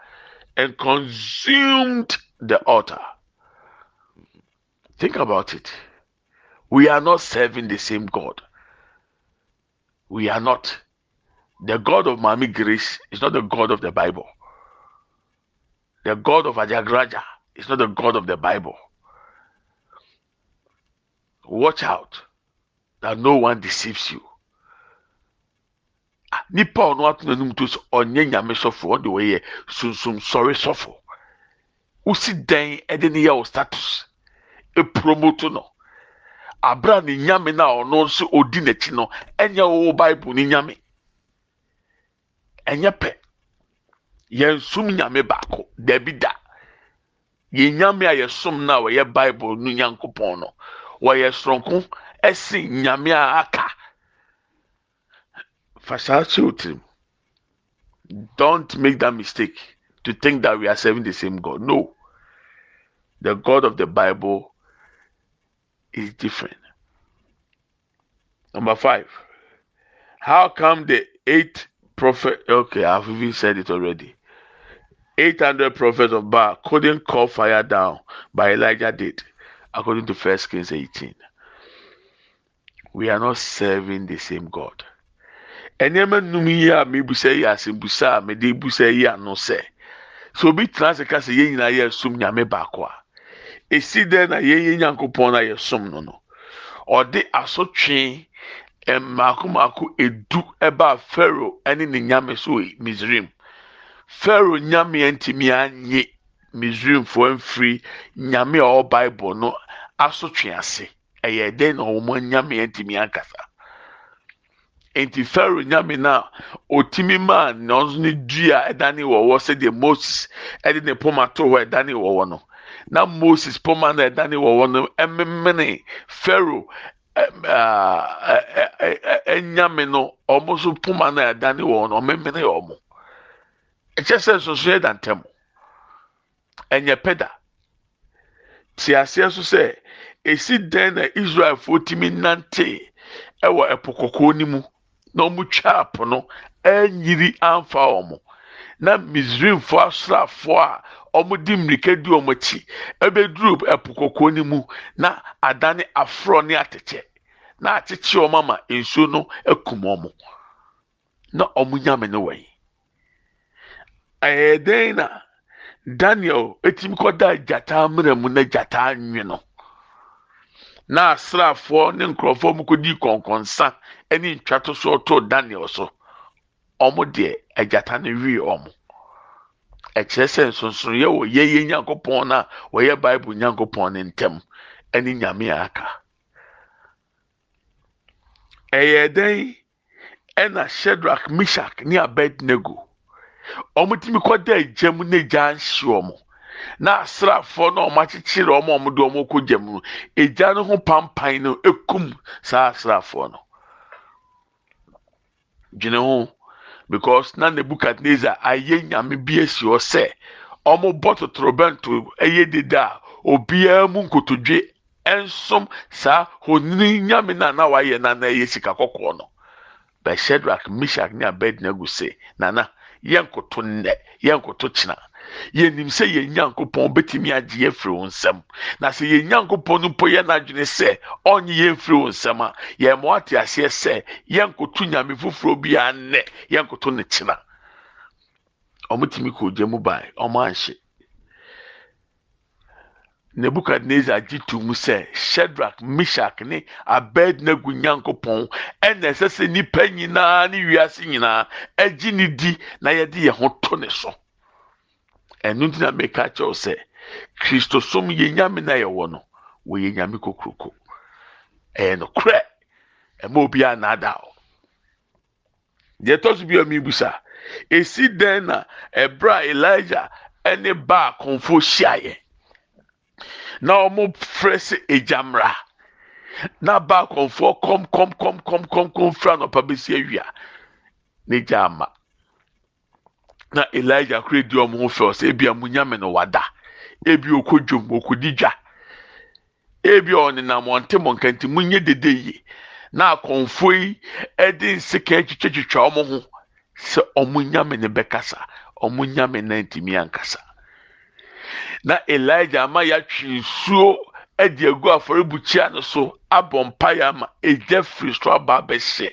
and 0.55 0.77
consumed 0.77 2.17
the 2.39 2.57
altar. 2.63 2.99
Think 4.97 5.17
about 5.17 5.53
it. 5.53 5.71
We 6.69 6.89
are 6.89 7.01
not 7.01 7.21
serving 7.21 7.67
the 7.67 7.77
same 7.77 8.07
God. 8.07 8.41
We 10.10 10.29
are 10.29 10.39
not. 10.39 10.75
The 11.65 11.77
God 11.77 12.07
of 12.07 12.19
Mami 12.19 12.53
Grace 12.53 12.99
is 13.12 13.21
not 13.21 13.33
the 13.33 13.41
God 13.41 13.71
of 13.71 13.81
the 13.81 13.91
Bible. 13.91 14.25
The 16.05 16.15
God 16.15 16.45
of 16.45 16.55
Ajagraja 16.55 17.21
is 17.55 17.67
not 17.67 17.79
the 17.79 17.88
God 17.88 18.15
of 18.15 18.25
the 18.25 18.38
Bible. 18.38 18.75
Watch 21.45 21.83
out 21.83 22.21
that 23.01 23.17
no 23.17 23.38
one 23.38 23.60
deceives 23.60 24.12
you. 24.12 24.21
Ah, 26.31 26.43
nipa 26.49 26.81
ɔno 26.91 27.07
ato 27.07 27.23
n'anim 27.25 27.55
to 27.55 27.67
so 27.67 27.79
ɔnyɛ 27.93 28.23
nyame 28.31 28.53
sɔfo 28.53 28.85
ɔde 28.95 29.07
wɔyɛ 29.07 29.41
sunsun 29.67 30.19
sɔre 30.19 30.53
sɔfo. 30.53 30.91
Wosi 32.05 32.33
dan 32.45 32.79
ɛde 32.89 33.11
ne 33.11 33.19
yɛ 33.23 33.31
o 33.39 33.43
status. 33.43 34.05
Epromoto 34.75 35.49
no. 35.51 35.63
Abira 36.61 37.01
ne 37.01 37.15
nyame 37.17 37.55
na 37.55 37.65
ɔno 37.67 38.05
nso 38.05 38.27
odi 38.33 38.59
n'akyi 38.59 38.91
no 38.93 39.09
ɛnyɛ 39.39 39.63
wɔwɔ 39.63 39.95
bible 39.97 40.33
ne 40.33 40.43
nyame. 40.45 40.77
Ɛnyɛ 42.67 42.91
pɛ. 42.99 43.13
Yɛn 44.31 44.59
sum 44.59 44.87
nyame 44.89 45.23
baako. 45.23 45.67
Dabi 45.79 46.11
da. 46.19 46.31
Yɛn 47.53 47.77
nyame 47.77 48.05
a 48.05 48.13
yɛsom 48.15 48.65
na 48.65 48.81
wɔyɛ 48.81 49.13
bible 49.13 49.55
no 49.55 49.71
nyankopɔn 49.71 50.39
no. 50.39 50.53
Wɔyɛ 51.01 51.31
soronko 51.31 51.87
ɛsi 52.21 52.67
nyame 52.69 53.11
a 53.11 53.39
aka 53.39 53.65
kyerɛ 55.95 56.56
tirim 56.58 56.82
don't 58.38 58.78
make 58.78 59.00
that 59.00 59.13
mistake 59.13 59.78
to 60.04 60.13
think 60.13 60.41
that 60.43 60.58
we 60.60 60.67
are 60.67 60.76
serving 60.76 61.04
the 61.04 61.13
same 61.13 61.38
god 61.38 61.62
no 61.62 61.93
the 63.21 63.34
god 63.36 63.65
of 63.65 63.78
the 63.78 63.86
bible 63.86 64.54
is 65.97 66.13
different. 66.13 66.58
Number 68.54 68.76
five, 68.76 69.08
how 70.19 70.50
come 70.50 70.86
the 70.86 71.06
eight 71.26 71.67
prophet? 71.95 72.43
Okay, 72.47 72.84
I've 72.84 73.10
even 73.10 73.34
said 73.34 73.58
it 73.58 73.69
already. 73.69 74.15
800 75.17 75.76
prophets 75.76 76.13
of 76.13 76.30
Baal 76.30 76.58
couldn't 76.63 77.08
call 77.08 77.28
fire 77.28 77.63
down, 77.63 78.00
but 78.34 78.52
Elijah 78.52 78.91
did, 78.91 79.23
according 79.73 80.06
to 80.06 80.13
First 80.13 80.50
Kings 80.50 80.71
18. 80.71 81.15
We 82.93 83.10
are 83.10 83.19
not 83.19 83.38
serving 83.38 84.06
the 84.06 84.17
same 84.17 84.45
God. 84.45 84.84
Nneɛma 85.79 86.17
nnum 86.21 86.47
yi 86.47 86.71
a 86.71 86.85
mebusa 86.85 87.29
yi 87.37 87.43
asɛmbusa 87.45 88.17
a 88.17 88.21
mede 88.21 88.53
busa 88.59 88.87
yi 88.89 89.05
ano 89.07 89.33
sɛ 89.35 89.59
sɛ 90.33 90.47
obi 90.49 90.67
tena 90.67 90.89
ase 90.89 91.05
ka 91.05 91.17
sɛ 91.17 91.31
yɛn 91.37 91.49
nyinaa 91.51 91.71
yɛ 91.77 91.91
sum 91.93 92.13
nyame 92.17 92.43
baako 92.49 92.83
a 92.85 92.93
esi 93.69 94.05
dɛ 94.05 94.29
na 94.29 94.37
yɛn 94.39 94.63
yɛn 94.65 94.77
nyankopɔn 94.79 95.31
na 95.31 95.39
yɛsom 95.39 95.89
no 95.91 95.99
no 96.01 96.21
ɔde 96.87 97.29
asotwe 97.33 98.27
mmaako 98.87 99.47
mmaako 99.47 99.85
edu 99.99 100.41
ɛbaa 100.61 100.97
pharaoh 100.99 101.59
ɛne 101.65 101.87
ne 101.89 101.99
nyame 101.99 102.35
so 102.37 102.51
wɔ 102.51 102.77
misrim 102.79 103.27
pharaoh 104.07 104.57
nyame 104.57 105.11
ntumi 105.11 105.51
anye 105.51 106.09
misraimfoɔ 106.53 107.35
mfiri 107.37 107.81
nyame 108.15 108.57
a 108.59 108.63
ɔwɔ 108.65 108.89
bible 108.89 109.33
no 109.35 109.55
asotwe 109.99 110.53
ase. 110.57 110.87
Ɛyɛ 111.23 111.51
dɛn 111.57 111.75
na 111.75 111.83
wɔn 111.83 112.29
nyame 112.29 112.55
ntumi 112.67 112.95
ankasa 112.97 113.46
nti 115.05 115.23
pharaoh 115.25 115.62
nyame 115.63 115.97
na 115.97 116.23
otimi 116.71 117.17
maa 117.19 117.53
na 117.53 117.73
ɔno 117.81 117.97
ne 117.99 118.12
dua 118.13 118.57
ɛdane 118.71 119.03
wɔwɔ 119.12 119.36
sɛdeɛ 119.45 119.71
moses 119.73 120.27
ɛde 120.65 120.83
ne 120.83 120.93
poma 120.95 121.27
to 121.36 121.43
hɔ 121.43 121.65
ɛdane 121.65 121.93
wɔwɔ 121.93 122.27
no. 122.29 122.41
Na 122.89 123.05
moses 123.05 123.57
poma 123.57 123.93
na 123.93 124.03
ɛdane 124.10 124.33
wɔwɔ 124.36 124.71
no 124.71 124.88
ɛmemene 124.97 125.83
pharaoh 126.07 126.65
ɛnyame 129.27 129.89
no 129.89 130.15
ɔmo 130.29 130.53
nso 130.57 130.73
poma 130.81 131.12
na 131.12 131.33
ɛdane 131.33 131.62
wɔwɔ 131.62 131.89
no 131.89 132.01
ɔmemene 132.01 132.41
ɔmo. 132.41 132.75
Ɛkyɛ 133.97 134.17
sɛ 134.17 134.33
nsoso 134.38 134.69
yɛ 134.71 134.79
dantam 134.81 135.23
ɛnyɛ 136.71 136.95
pɛda. 137.03 137.29
Te 138.75 138.93
aseɛ 138.93 139.31
so 139.31 139.41
sɛ 139.41 139.75
esi 140.25 140.57
dan 140.69 140.95
na 140.95 141.03
israelfoɔ 141.15 141.86
tumi 141.86 142.10
nante 142.10 142.79
ɛwɔ 143.43 143.69
ɛpo 143.73 143.91
kɔkɔɔ 143.97 144.36
no 144.38 144.45
mu 144.45 144.63
na 145.17 145.23
wɔn 145.25 145.49
twa 145.49 145.71
apo 145.82 146.06
no 146.06 146.27
ɛnyiri 146.63 147.30
amfa 147.41 147.82
wɔn 147.93 148.19
na 148.80 148.97
misraimfoɔ 148.97 149.82
asraafoɔ 149.89 150.82
a 151.13 151.19
wɔde 151.23 151.53
mmirika 151.58 151.95
di 152.03 152.10
wɔn 152.10 152.30
akyi 152.34 152.60
ɛbɛduru 153.01 153.58
ɛpo 153.73 153.89
kɔkɔɔ 153.97 154.34
no 154.36 154.43
mu 154.43 154.63
na 154.97 155.19
adane 155.41 155.84
aforɔ 155.95 156.45
ne 156.45 156.53
atɛkyɛ. 156.56 157.01
Na 157.60 157.77
akyekye 157.80 158.19
wɔn 158.21 158.36
ama 158.39 158.60
nsuo 158.69 159.10
no 159.10 159.27
akum 159.51 159.82
wɔn 159.82 160.13
na 161.34 161.45
wɔn 161.56 161.82
nyame 161.84 162.08
no 162.10 162.21
wɔ 162.21 162.34
yi 162.38 162.47
ɛyɛ 164.21 164.63
den 164.63 164.95
na 164.95 165.08
daniel 165.97 166.60
etimi 166.63 166.95
kɔda 166.95 167.38
gyata 167.47 167.88
mmerɛ 167.89 168.13
mu 168.21 168.30
na 168.30 168.41
gyata 168.43 168.93
anwe 168.93 169.23
no? 169.25 169.41
Na 170.88 171.12
asraafoɔ 171.13 171.95
ne 171.95 172.06
nkurɔfoɔ 172.08 172.56
mu 172.58 172.63
kɔdi 172.63 172.91
kɔnkɔnsa 173.02 173.76
ne 174.21 174.36
ntwatosoɔ 174.36 175.06
too 175.06 175.21
daniel 175.21 175.67
so. 175.67 175.89
Ɔmo 176.80 177.04
deɛ 177.12 177.36
agyata 177.58 178.00
no 178.02 178.10
wie 178.21 178.38
ɔmo. 178.39 178.71
Ɛkyerɛ 179.95 180.28
sɛ 180.34 180.41
nsonsonoyɛ 180.50 181.08
wɔ 181.12 181.23
yɛyɛ 181.36 181.67
nyankopɔn 181.67 182.28
no 182.28 182.36
a 182.36 182.47
wɔyɛ 182.73 183.02
bible 183.02 183.34
nyankopɔn 183.34 183.93
no 183.93 184.00
ntɛm 184.12 184.41
ne 184.93 185.13
nyame 185.13 185.52
aka. 185.52 185.88
Ɛyɛ 188.71 189.13
dɛn? 189.13 189.56
Ɛna 190.38 190.69
shedrak 190.69 191.28
mishak 191.30 191.84
ne 191.86 191.97
abednego. 191.97 192.88
Ɔmo 193.76 194.00
tumi 194.00 194.19
kɔda 194.19 194.76
gya 194.76 194.91
mu 194.91 195.04
na 195.04 195.17
gya 195.23 195.54
nhye 195.54 195.84
ɔmo. 196.00 196.15
Na 196.79 197.01
asraafoɔ 197.01 197.73
na 197.75 197.81
ɔmo 197.87 197.99
akyekyere 198.03 198.51
ɔmo 198.59 198.71
a 198.73 198.77
ɔmo 198.79 198.89
de 198.95 199.01
ɔmo 199.01 199.27
kɔ 199.29 199.47
gya 199.47 199.57
mu 199.57 199.71
no 199.73 199.81
egya 200.15 200.53
no 200.53 200.63
ho 200.63 200.77
pampan 200.77 201.41
no 201.41 201.55
ekum 201.63 202.13
saa 202.41 202.71
asraafoɔ 202.71 203.31
no. 203.31 203.39
Dwene 205.73 205.97
ho 205.97 206.31
because 206.89 207.37
na 207.37 207.49
nebukadnezar 207.49 208.37
ayɛ 208.41 208.87
nyame 208.89 209.15
bi 209.25 209.39
esi 209.43 209.65
hɔ 209.65 209.77
sɛ 209.79 210.11
ɔmo 210.65 210.93
bɔ 211.01 211.17
totorobɛnto 211.17 211.91
ɛyɛ 212.19 212.51
deda 212.51 212.81
a 212.83 213.01
obiara 213.25 213.87
mu 213.87 214.03
nkotodwe 214.03 214.61
ɛnsom 215.05 215.67
saa 215.89 216.27
honini 216.45 216.99
nyame 217.01 217.33
na 217.35 217.51
na 217.51 217.67
wayɛ 217.67 217.99
na 218.01 218.13
na 218.13 218.27
ɛyɛ 218.27 218.47
sika 218.47 218.71
kɔkɔɔ 218.73 219.17
no 219.17 219.29
bɛhyɛdrak 220.05 220.67
mishak 220.69 221.11
ne 221.13 221.25
abednego 221.25 221.85
sɛ 221.85 222.15
nana 222.39 222.69
yɛnkoto 223.03 223.61
nnɛ 223.63 223.93
yɛnkoto 224.23 224.67
kyena. 224.75 224.95
Yɛnim 225.53 225.89
sɛ 225.89 226.05
yɛn 226.05 226.33
nyankopɔn 226.33 226.93
bɛtumi 226.93 227.31
agye 227.33 227.67
yɛ 227.67 227.71
wo 227.91 228.05
nsɛm 228.07 228.43
na 228.79 228.89
sɛ 228.89 229.05
yɛn 229.11 229.27
nyankopɔn 229.29 229.81
no 229.81 229.89
mpo 229.89 230.07
yɛ 230.07 230.23
n'adwene 230.25 230.65
sɛ 230.65 230.97
ɔnye 231.25 231.53
yɛn 231.61 231.75
firi 231.77 231.97
wo 231.97 232.07
nsɛm 232.09 232.41
a 232.41 232.53
yɛn 232.79 232.99
mo 233.01 233.13
ate 233.13 233.33
aseɛ 233.37 233.69
sɛ 233.69 234.03
yɛnkoto 234.29 234.85
nyame 234.89 235.15
foforɔ 235.15 235.61
biara 235.61 235.93
nnɛ 235.93 236.21
yɛnkoto 236.49 236.93
ne 236.93 237.03
kyena. 237.03 237.37
Ɔmo 238.91 239.05
tumi 239.11 239.31
kɔ 239.31 239.55
gya 239.55 239.65
mu 239.67 239.79
ban 239.79 240.03
ɔmo 240.17 240.39
anhye. 240.47 240.75
Nebukadnezar 243.37 244.21
gye 244.27 244.39
to 244.47 244.59
mu 244.59 244.73
sɛ 244.73 245.07
shedrak 245.13 245.81
mishak 245.81 246.41
ne 246.41 246.65
abednego 246.85 247.71
nyankopɔn 247.71 248.47
ɛna 248.81 249.07
ɛsɛ 249.13 249.27
sɛ 249.29 249.49
nipa 249.51 249.87
nyinaa 249.87 250.49
ne 250.49 250.57
wiase 250.65 251.05
nyinaa 251.05 251.47
agye 251.77 252.11
ne 252.11 252.27
di 252.29 252.57
na 252.81 252.89
yɛde 252.91 253.19
yɛn 253.27 253.35
ho 253.37 253.49
to 253.61 253.75
ne 253.77 253.89
so 253.89 254.15
ɛno 255.47 255.63
nti 255.67 255.79
na 255.79 255.91
meka 255.91 256.23
kyerɛw 256.36 256.53
sɛ 256.63 256.73
kristosom 257.41 258.07
yɛ 258.19 258.27
nyame 258.36 258.62
na 258.67 258.73
yɛwɔ 258.83 259.03
no 259.12 259.19
wɔyɛ 259.67 259.89
nyame 259.95 260.17
kokoroko 260.19 260.69
ɛyɛ 261.79 261.95
nokorɛ 261.99 262.39
ɛma 263.23 263.38
obiara 263.45 263.75
naadaa 263.75 264.17
o 264.27 264.31
deɛ 266.03 266.17
ɛtɔ 266.17 266.38
so 266.38 266.45
bi 266.45 266.55
a 266.60 266.65
mibusa 266.65 267.12
esi 267.69 268.07
dɛn 268.19 268.45
na 268.45 268.63
ɛbrɛ 268.93 269.31
a 269.39 269.43
elijah 269.51 270.10
ɛne 270.45 270.71
baa 270.88 271.12
kɔnfo 271.19 271.55
hyiaeɛ 271.62 272.15
na 273.62 273.73
wɔn 273.88 274.13
frɛ 274.15 274.55
sɛ 274.67 274.77
egyamra 274.88 275.55
na 276.62 276.79
baa 276.79 277.05
kɔnfoɔ 277.07 277.51
kɔm 277.63 277.81
kɔm 277.93 278.10
kɔm 278.21 278.38
kɔm 278.45 278.63
kɔm 278.67 278.88
kɔm 278.93 279.12
fira 279.15 279.38
nɔpa 279.38 279.62
besi 279.67 279.93
awia 279.95 280.25
ne 281.27 281.39
gya 281.41 281.65
ama 281.65 281.88
na 283.57 283.65
elijah 283.73 284.21
kura 284.21 284.43
di 284.43 284.55
wɔn 284.55 284.71
ho 284.97 285.11
ebi 285.29 285.47
a 285.47 285.53
mu 285.53 285.67
nyame 285.67 285.97
no 285.99 286.09
wada 286.15 286.43
ebi 287.11 287.29
okɔ 287.39 287.55
dwom 287.67 287.85
okɔdi 287.97 288.29
dwa 288.37 288.51
ebi 289.93 290.11
a 290.13 290.21
ɔnenam 290.29 290.65
ɔnte 290.75 290.95
mɔnkanti 291.05 291.45
mu 291.53 291.61
nye 291.69 291.79
dede 291.87 292.11
yie 292.23 292.43
na 292.97 293.15
akɔnfoɔ 293.15 293.71
yi 293.81 293.89
ɛde 294.45 294.67
nseka 294.77 295.15
twitwatwitwa 295.27 295.81
wɔn 295.95 296.07
ho 296.11 296.19
sɛ 296.91 297.01
wɔn 297.17 297.49
nyame 297.51 297.75
ne 297.81 297.87
bɛkasa 297.87 298.37
wɔn 298.81 299.09
nyame 299.15 299.41
nan 299.41 299.63
ntumi 299.65 299.93
ankasa 300.01 300.37
na 301.83 301.97
elijah 302.07 302.63
ama 302.63 302.81
yɛatwe 302.83 303.41
nsuo 303.41 303.97
de 304.37 304.67
agu 304.69 304.87
afɔrebukyia 304.97 305.71
no 305.73 305.81
so 305.81 306.19
abɔ 306.31 306.59
mpaeɛ 306.77 307.01
ama 307.09 307.27
egya 307.41 307.81
firi 307.81 308.13
so 308.13 308.31
aba 308.31 308.61
abɛhyɛ 308.61 309.09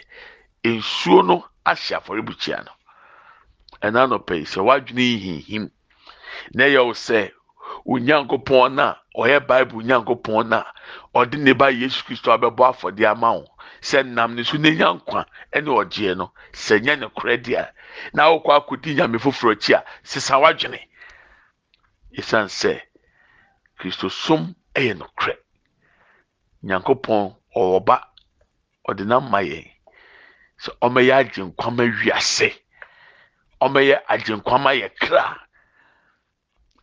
nsuo 0.64 1.24
no 1.26 1.44
ahyɛ 1.64 1.96
afɔrebukyia 1.96 2.64
no. 2.66 2.72
Ɛna 3.84 4.00
nɔpɛ 4.10 4.34
yi 4.40 4.44
sɛ 4.52 4.60
wadwene 4.64 5.04
hinhim 5.24 5.64
na 6.54 6.64
ɛyɛ 6.64 6.80
wo 6.86 6.92
sɛ 6.94 7.32
onyankopɔn 7.86 8.74
no 8.74 8.82
a 8.82 8.98
ɔyɛ 9.20 9.46
bible 9.46 9.78
onyankopɔn 9.82 10.48
no 10.48 10.56
a 10.58 10.72
ɔde 11.14 11.36
ne 11.38 11.52
ba 11.52 11.66
yesu 11.70 12.02
kristo 12.04 12.32
abɛbɔ 12.32 12.62
afɔdeɛ 12.72 13.10
ama 13.12 13.32
wo. 13.32 13.46
Sɛ 13.82 14.06
nam 14.06 14.34
ne 14.34 14.42
so 14.42 14.56
n'enya 14.56 14.88
nkwa 14.96 15.26
ne 15.54 15.60
ɔgyeɛ 15.60 16.16
no 16.16 16.32
sɛ 16.52 16.80
nyɛ 16.80 16.98
ne 16.98 17.06
korɛ 17.08 17.36
deɛ 17.44 17.72
na 18.14 18.30
wokɔ 18.32 18.50
akɔdi 18.58 18.94
nyame 18.96 19.18
foforɔ 19.18 19.52
akyi 19.52 19.74
a 19.74 19.84
sesa 20.02 20.38
wadwene. 20.40 20.80
Ɛsiane 22.16 22.48
sɛ 22.48 22.80
kristosom 23.78 24.54
yɛ 24.74 24.96
nokorɛ. 24.96 25.36
Nyankopɔn 26.64 27.36
ɔwɔ 27.54 27.84
ba 27.84 28.08
ɔde 28.88 29.04
nam 29.06 29.30
ma 29.30 29.38
yɛn. 29.40 29.68
Sɛ 30.58 30.70
ɔmɛyɛ 30.80 31.14
agyenkwama 31.20 31.84
wiase 32.00 32.63
ɔmɛyɛ 33.64 33.96
agyenkwama 34.12 34.70
yɛ 34.80 34.88
kra. 35.00 35.24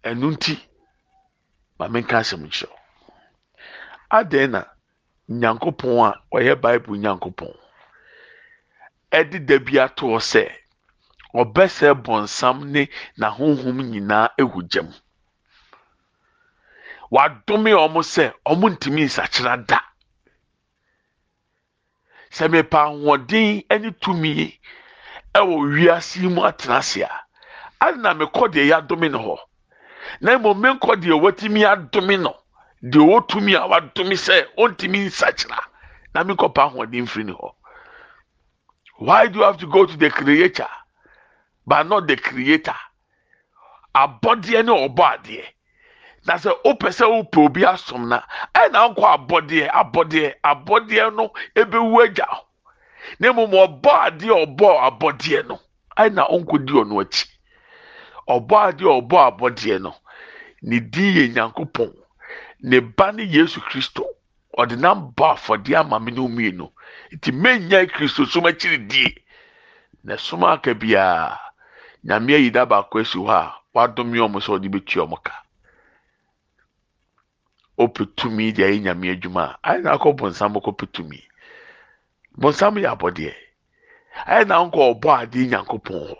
Ɛno 0.04 0.28
nti 0.34 0.54
ma 1.78 1.88
menka 1.88 2.18
asɛm 2.22 2.44
kyerɛw 2.50 2.78
adɛn 4.18 4.52
na 4.52 4.62
nyankopɔn 5.30 5.98
a 6.08 6.12
ɔyɛ 6.36 6.54
bible 6.62 6.96
nyankopɔn 6.98 7.54
ɛde 9.18 9.38
da 9.48 9.56
bi 9.66 9.74
atoɔ 9.86 10.20
sɛ 10.32 10.44
ɔbɛsɛ 11.42 11.88
bɔnsam 12.04 12.58
ne 12.74 12.82
n'ahonhom 13.20 13.78
nyinaa 13.92 14.28
ehu 14.42 14.60
gyam. 14.72 14.90
Wadome 17.12 17.72
ɔmo 17.86 18.02
sɛ 18.14 18.34
ɔmo 18.46 18.66
ntumi 18.74 19.02
nsakyera 19.08 19.56
da. 19.68 19.80
Sɛ 22.32 22.50
mepa 22.52 22.80
ahoɔden 22.88 23.64
ne 23.82 23.90
tumi 24.02 24.60
ɛwɔ 25.34 25.56
wiase 25.74 26.22
mu 26.30 26.42
atena 26.44 26.78
ase 26.78 27.02
a 27.04 27.12
ade 27.82 27.98
na 27.98 28.14
mekɔ 28.14 28.52
deɛ 28.54 28.64
yɛadome 28.70 29.12
no 29.12 29.20
hɔ. 29.20 29.38
Na 30.22 30.38
mmom 30.38 30.60
menkɔ 30.62 30.96
deɛ 31.02 31.16
watumi 31.22 31.62
adome 31.64 32.20
no 32.22 32.36
deɛ 32.84 33.00
ɔwɔ 33.00 33.28
tumi 33.28 33.54
a 33.56 33.68
wadome 33.68 34.16
sɛ 34.16 34.48
ɔntumi 34.58 35.08
nsakyera 35.08 35.60
na 36.14 36.24
menkɔ 36.24 36.54
ahoɔden 36.54 37.08
firi 37.08 37.26
ne 37.26 37.34
hɔ. 37.34 37.54
Why 38.98 39.28
do 39.28 39.40
you 39.40 39.46
have 39.46 39.58
to 39.58 39.68
go 39.68 39.86
to 39.86 39.98
the 39.98 40.10
creator 40.10 40.68
but 41.66 41.88
not 41.88 42.08
the 42.08 42.18
creator? 42.18 42.76
Abɔdeɛ 43.96 44.66
ne 44.66 44.72
ɔbɔ 44.88 45.04
adeɛ 45.16 45.46
na 46.26 46.36
sɛ 46.36 46.52
wopɛ 46.64 46.90
sɛ 46.92 47.06
wopɛ 47.10 47.46
obi 47.46 47.62
asom 47.62 48.08
na 48.10 48.22
ɛna 48.54 48.94
nkɔ 48.94 49.06
abɔdeɛ 49.28 49.70
abɔdeɛ 49.70 50.36
abɔdeɛ 50.44 51.16
no 51.16 51.32
ebewu 51.56 52.04
agya 52.04 52.28
na 53.20 53.34
mmom 53.34 53.52
ɔbɔ 53.52 53.92
adeɛ 54.08 54.34
ɔbɔ 54.46 54.68
abɔdeɛ 54.88 55.48
no 55.48 55.60
ɛna 55.98 56.24
ɔnkɔdi 56.36 56.74
ɔno 56.82 56.96
akyi. 57.04 57.26
Ɔbɔ 58.36 58.56
adeɛ 58.68 58.90
ɔbɔ 59.00 59.18
abɔdeɛ 59.30 59.82
no 59.82 59.96
ne 60.62 60.80
din 60.80 61.16
yɛ 61.16 61.34
nyankopɔn. 61.34 61.92
Ne 62.62 62.80
ba 62.80 63.12
ne 63.12 63.24
yesu 63.24 63.60
kristo. 63.62 64.06
Ɔde 64.58 64.78
nam 64.78 65.12
bɔ 65.16 65.36
afɔdeɛ 65.36 65.80
ama 65.80 66.00
me 66.00 66.12
no 66.12 66.28
mmienu. 66.28 66.72
Nti 67.12 67.32
kristo 67.92 68.26
som 68.26 68.44
akyiri 68.44 68.88
die. 68.88 69.16
Na 70.04 70.16
som 70.18 70.44
aka 70.44 70.74
biara 70.74 71.40
nyame 72.04 72.34
ayi 72.34 72.52
da 72.52 72.66
baako 72.66 73.00
asi 73.00 73.18
hɔ 73.18 73.30
a 73.30 73.54
wadome 73.74 74.18
ɔmo 74.18 74.40
sɛ 74.40 74.60
ɔde 74.60 74.68
bɛtua 74.70 75.06
ɔmo 75.08 75.24
ka. 75.24 75.34
Ɔpɛ 77.80 78.16
tumi 78.16 78.52
de 78.52 78.64
ayɛ 78.64 78.82
nyame 78.82 79.12
adwuma. 79.16 79.58
A 79.64 79.74
ayɛ 79.74 79.84
na 79.84 79.98
akɔ 79.98 80.16
bonsam 80.18 80.54
kɔpɛ 80.54 80.92
tumi 80.92 81.31
bonsam 82.40 82.76
yɛ 82.80 82.90
abɔdeɛ 82.94 83.34
ayɛ 84.32 84.48
na 84.48 84.56
nkɔ 84.66 84.82
ɔbɔ 84.92 85.10
adeɛ 85.22 85.50
nyankopɔn 85.50 86.02
hɔ 86.10 86.18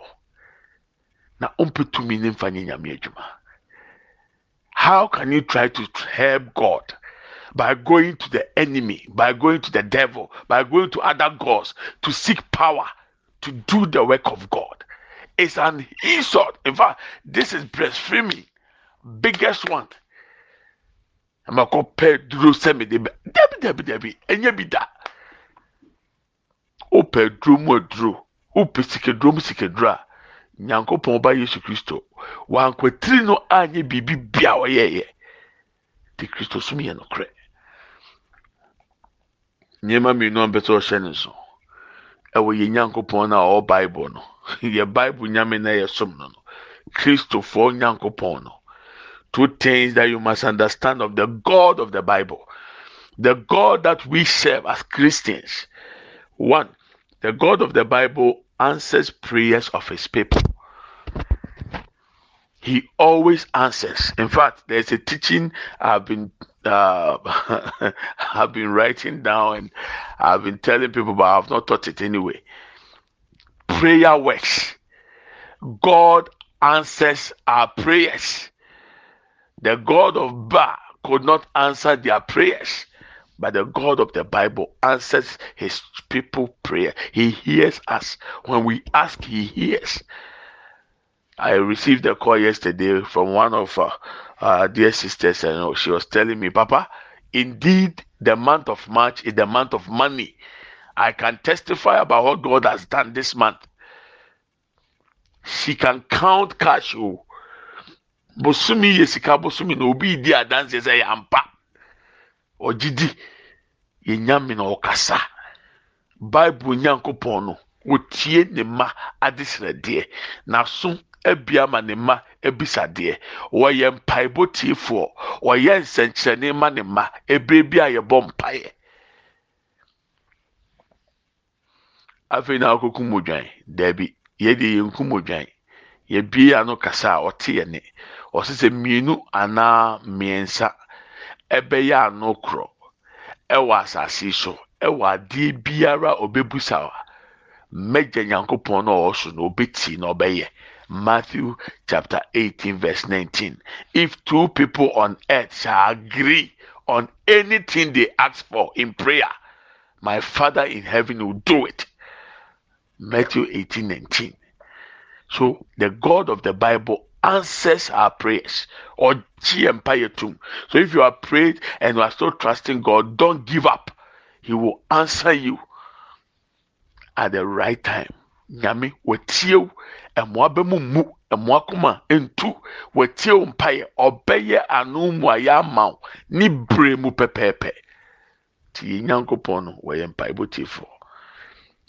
na 1.40 1.48
ɔmpɛ 1.58 1.82
ne 2.20 2.30
mfa 2.30 2.50
nyɛ 2.50 2.62
nyame 2.66 2.88
adwuma. 2.96 3.24
How 4.74 5.06
can 5.08 5.32
you 5.32 5.42
try 5.42 5.68
to 5.68 5.82
help 6.10 6.54
god 6.54 6.94
by 7.54 7.74
going 7.74 8.16
to 8.16 8.30
the 8.30 8.58
enemy 8.58 9.06
by 9.08 9.32
going 9.32 9.60
to 9.60 9.70
the 9.70 9.82
devil 9.82 10.30
by 10.48 10.62
going 10.64 10.90
to 10.90 11.00
other 11.00 11.30
gods 11.38 11.74
to 12.02 12.12
seek 12.12 12.38
power 12.52 12.88
to 13.42 13.52
do 13.52 13.86
the 13.86 14.04
work 14.04 14.26
of 14.26 14.48
god? 14.50 14.84
It's 15.36 15.58
an 15.58 15.86
insult. 16.02 16.58
In 16.64 16.74
fact 16.74 17.00
this 17.24 17.52
is 17.52 17.64
blasphemy 17.64 18.46
biggest 19.20 19.68
one. 19.68 19.88
Amakɔpɛ 21.48 22.28
duro 22.28 22.52
sɛmi 22.52 22.88
de 22.88 22.98
bɛ 22.98 23.10
dabi 23.32 23.56
dabi 23.60 23.82
dabi. 23.84 24.16
Ɛnyɛ 24.28 24.56
bi 24.56 24.64
da 24.64 24.86
wopɛ 26.92 27.40
duro 27.40 27.58
mu 27.58 27.76
aduro 27.76 28.26
wopɛ 28.54 28.80
sikaduro 28.90 29.32
mu 29.34 29.40
sikaduro 29.40 29.88
a 29.90 30.06
nyankopɔn 30.60 31.22
ba 31.22 31.30
yesu 31.34 31.60
kristo 31.60 32.04
wankwatiri 32.48 33.24
no 33.24 33.34
anyɛ 33.50 33.82
biribi 33.88 34.16
bia 34.32 34.52
ɔyɛɛyɛ 34.54 35.06
kristo 36.28 36.60
som 36.60 36.78
yɛ 36.78 36.94
nokorɛ. 36.94 37.26
Nneɛma 39.82 40.14
mmienu 40.14 40.38
a 40.42 40.46
mpɛ 40.48 40.60
sɛ 40.62 40.72
ɔhyɛ 40.78 41.02
ne 41.02 41.08
nso 41.10 41.34
ɛwɔ 42.36 42.50
yɛ 42.58 42.66
nyankopɔn 42.70 43.28
no 43.30 43.36
a 43.40 43.46
ɔwɔ 43.50 43.66
bible 43.66 44.08
no. 44.10 44.22
Yɛ 44.62 44.84
bible 44.92 45.26
nyame 45.28 45.60
na 45.60 45.70
yɛ 45.70 45.88
som 45.88 46.16
no 46.16 46.28
no. 46.28 46.42
Kristofoɔ 46.94 47.74
nyankopɔn 47.78 48.44
no. 48.44 48.52
Two 49.32 49.48
things 49.48 49.94
that 49.94 50.08
you 50.08 50.20
must 50.20 50.44
understand 50.44 51.00
of 51.00 51.16
the 51.16 51.26
God 51.26 51.80
of 51.80 51.90
the 51.90 52.02
Bible. 52.02 52.46
The 53.18 53.34
God 53.34 53.82
that 53.84 54.04
we 54.06 54.24
serve 54.24 54.66
as 54.66 54.82
Christians. 54.82 55.66
One, 56.36 56.68
the 57.22 57.32
God 57.32 57.62
of 57.62 57.72
the 57.72 57.84
Bible 57.84 58.44
answers 58.60 59.10
prayers 59.10 59.68
of 59.70 59.88
his 59.88 60.06
people. 60.06 60.42
He 62.60 62.88
always 62.98 63.46
answers. 63.54 64.12
In 64.18 64.28
fact, 64.28 64.64
there's 64.68 64.92
a 64.92 64.98
teaching 64.98 65.52
I've 65.80 66.04
been 66.04 66.30
uh, 66.64 67.18
I've 68.34 68.52
been 68.52 68.68
writing 68.68 69.22
down 69.22 69.56
and 69.56 69.70
I've 70.18 70.44
been 70.44 70.58
telling 70.58 70.92
people, 70.92 71.14
but 71.14 71.24
I've 71.24 71.50
not 71.50 71.66
taught 71.66 71.88
it 71.88 72.00
anyway. 72.00 72.40
Prayer 73.66 74.16
works. 74.16 74.74
God 75.82 76.30
answers 76.60 77.32
our 77.46 77.68
prayers. 77.76 78.48
The 79.60 79.76
God 79.76 80.16
of 80.16 80.48
Baal 80.48 80.76
could 81.04 81.24
not 81.24 81.46
answer 81.54 81.96
their 81.96 82.20
prayers, 82.20 82.86
but 83.42 83.54
the 83.54 83.64
God 83.64 83.98
of 83.98 84.12
the 84.12 84.22
Bible 84.22 84.70
answers 84.84 85.36
his 85.56 85.82
people 86.08 86.54
prayer. 86.62 86.94
He 87.10 87.30
hears 87.30 87.80
us. 87.88 88.16
When 88.44 88.62
we 88.62 88.84
ask, 88.94 89.22
he 89.24 89.42
hears. 89.42 90.00
I 91.36 91.54
received 91.54 92.06
a 92.06 92.14
call 92.14 92.38
yesterday 92.38 93.00
from 93.02 93.34
one 93.34 93.52
of 93.52 93.76
our 93.76 93.94
uh, 94.40 94.68
dear 94.68 94.92
sisters, 94.92 95.42
and 95.42 95.76
she 95.76 95.90
was 95.90 96.06
telling 96.06 96.38
me, 96.38 96.50
Papa, 96.50 96.88
indeed, 97.32 98.04
the 98.20 98.36
month 98.36 98.68
of 98.68 98.88
March 98.88 99.24
is 99.24 99.34
the 99.34 99.44
month 99.44 99.74
of 99.74 99.88
money. 99.88 100.36
I 100.96 101.10
can 101.10 101.40
testify 101.42 101.98
about 101.98 102.22
what 102.22 102.42
God 102.42 102.64
has 102.64 102.86
done 102.86 103.12
this 103.12 103.34
month. 103.34 103.58
She 105.44 105.74
can 105.74 106.02
count 106.02 106.60
cash. 106.60 106.94
Oh, 106.96 107.24
bosomi 108.38 108.98
yɛ 108.98 109.08
sika 109.08 109.36
bosomi 109.36 109.74
na 109.74 109.86
obi 109.86 110.16
di 110.16 110.30
adanse 110.32 110.78
sɛ 110.80 111.00
yɛ 111.00 111.06
ampa 111.10 111.51
ɔgyidi. 112.68 113.08
Yɛ 114.06 114.14
nyame 114.26 114.54
na 114.56 114.64
ɔkasa. 114.74 115.18
Bible 116.20 116.76
nyankopɔn 116.76 117.44
no 117.46 117.58
wotie 117.84 118.44
ne 118.50 118.62
mma 118.62 118.86
adesrɛdeɛ 119.20 120.02
n'aso 120.46 120.98
abia 121.24 121.66
ma 121.66 121.80
ne 121.80 121.94
mma 121.94 122.22
abisadeɛ. 122.42 123.18
Wɔyɛ 123.52 123.88
mpaebɔ 123.96 124.42
tiefoɔ. 124.54 125.06
Wɔyɛ 125.42 125.74
nsɛnkyerɛnne 125.82 126.54
ma 126.54 126.68
ne 126.70 126.82
mma. 126.82 127.10
Ebere 127.28 127.62
bi 127.70 127.78
a 127.78 127.88
yɛbɔ 127.96 128.16
mpaeɛ? 128.28 128.70
Afei 132.30 132.58
na 132.58 132.72
akɔkum 132.74 133.12
odwan 133.14 133.46
daabi 133.66 134.14
yɛde 134.40 134.66
yɛn 134.76 134.90
kum 134.94 135.10
odwan 135.12 135.46
yɛbie 136.08 136.54
ano 136.54 136.76
kasa 136.76 137.08
a 137.16 137.20
ɔte 137.28 137.50
yɛ 137.58 137.64
ne. 137.68 137.80
Ɔsɛ 138.34 138.52
sɛ 138.60 138.68
mmienu 138.70 139.14
anaa 139.32 140.00
mmiɛnsa. 140.06 140.74
Ɛbɛyɛ 141.58 142.06
ano 142.06 142.34
korɔ 142.34 142.66
ɛwɔ 143.50 143.74
asase 143.82 144.32
so. 144.32 144.58
Ɛwɔ 144.80 145.04
adeɛ 145.14 145.62
biara 145.64 146.10
ɔbɛbusa 146.24 146.76
a 146.88 146.92
mɛgya 147.72 148.22
nyankopɔn 148.26 148.84
na 148.84 148.92
ɔwɔ 148.92 149.16
so 149.16 149.30
na 149.30 149.42
ɔbɛti 149.48 149.98
na 149.98 150.12
ɔbɛyɛ 150.14 150.48
matthew 150.88 151.56
chapter 151.88 152.20
18 152.34 152.76
verse 152.78 153.08
19 153.08 153.60
if 153.94 154.22
two 154.24 154.48
people 154.48 154.90
on 154.92 155.16
earth 155.30 155.56
shall 155.62 155.92
agree 155.92 156.52
on 156.86 157.08
anything 157.26 157.92
they 157.92 158.08
ask 158.18 158.44
for 158.46 158.70
in 158.76 158.92
prayer 158.92 159.30
my 160.02 160.20
father 160.20 160.64
in 160.64 160.82
heaven 160.82 161.24
will 161.24 161.40
do 161.44 161.64
it. 161.64 161.86
Matthew 162.98 163.46
18 163.50 163.88
19 163.88 164.36
so 165.30 165.64
the 165.78 165.90
god 165.90 166.28
of 166.28 166.42
the 166.42 166.52
bible 166.52 167.06
answers 167.22 167.90
our 167.90 168.10
prayers. 168.10 168.66
Or. 168.96 169.24
So 169.42 169.58
if 169.58 170.94
you 170.94 171.02
are 171.02 171.12
prayed 171.12 171.60
and 171.80 171.96
you 171.96 172.02
are 172.02 172.10
still 172.12 172.30
trusting 172.30 172.82
God, 172.82 173.16
don't 173.16 173.44
give 173.44 173.66
up. 173.66 173.90
He 174.40 174.52
will 174.52 174.82
answer 174.90 175.32
you 175.32 175.58
at 177.16 177.32
the 177.32 177.44
right 177.44 177.82
time. 177.82 178.12
Nyame 178.52 178.92
wɔtie 179.06 179.70
ɛmoa 180.16 180.54
bɛmu 180.54 180.80
mu. 180.92 181.04
Ɛmoa 181.30 181.66
koma 181.66 182.02
ntu. 182.08 182.54
Wɔtie 182.94 183.38
wo 183.38 183.46
mpaeɛ 183.46 183.86
ɔbɛyɛ 183.98 184.64
ano 184.68 185.10
mu 185.12 185.28
a 185.28 185.38
yɛama 185.38 185.92
wo 185.92 186.00
ne 186.30 186.48
bere 186.48 186.96
mu 186.96 187.10
pɛpɛɛpɛ 187.10 187.70
nti 188.72 188.86
yɛ 188.90 189.02
nyankopɔn 189.06 189.64
no 189.64 189.72
wɔyɛ 189.84 190.06
mpaebɔ 190.14 190.86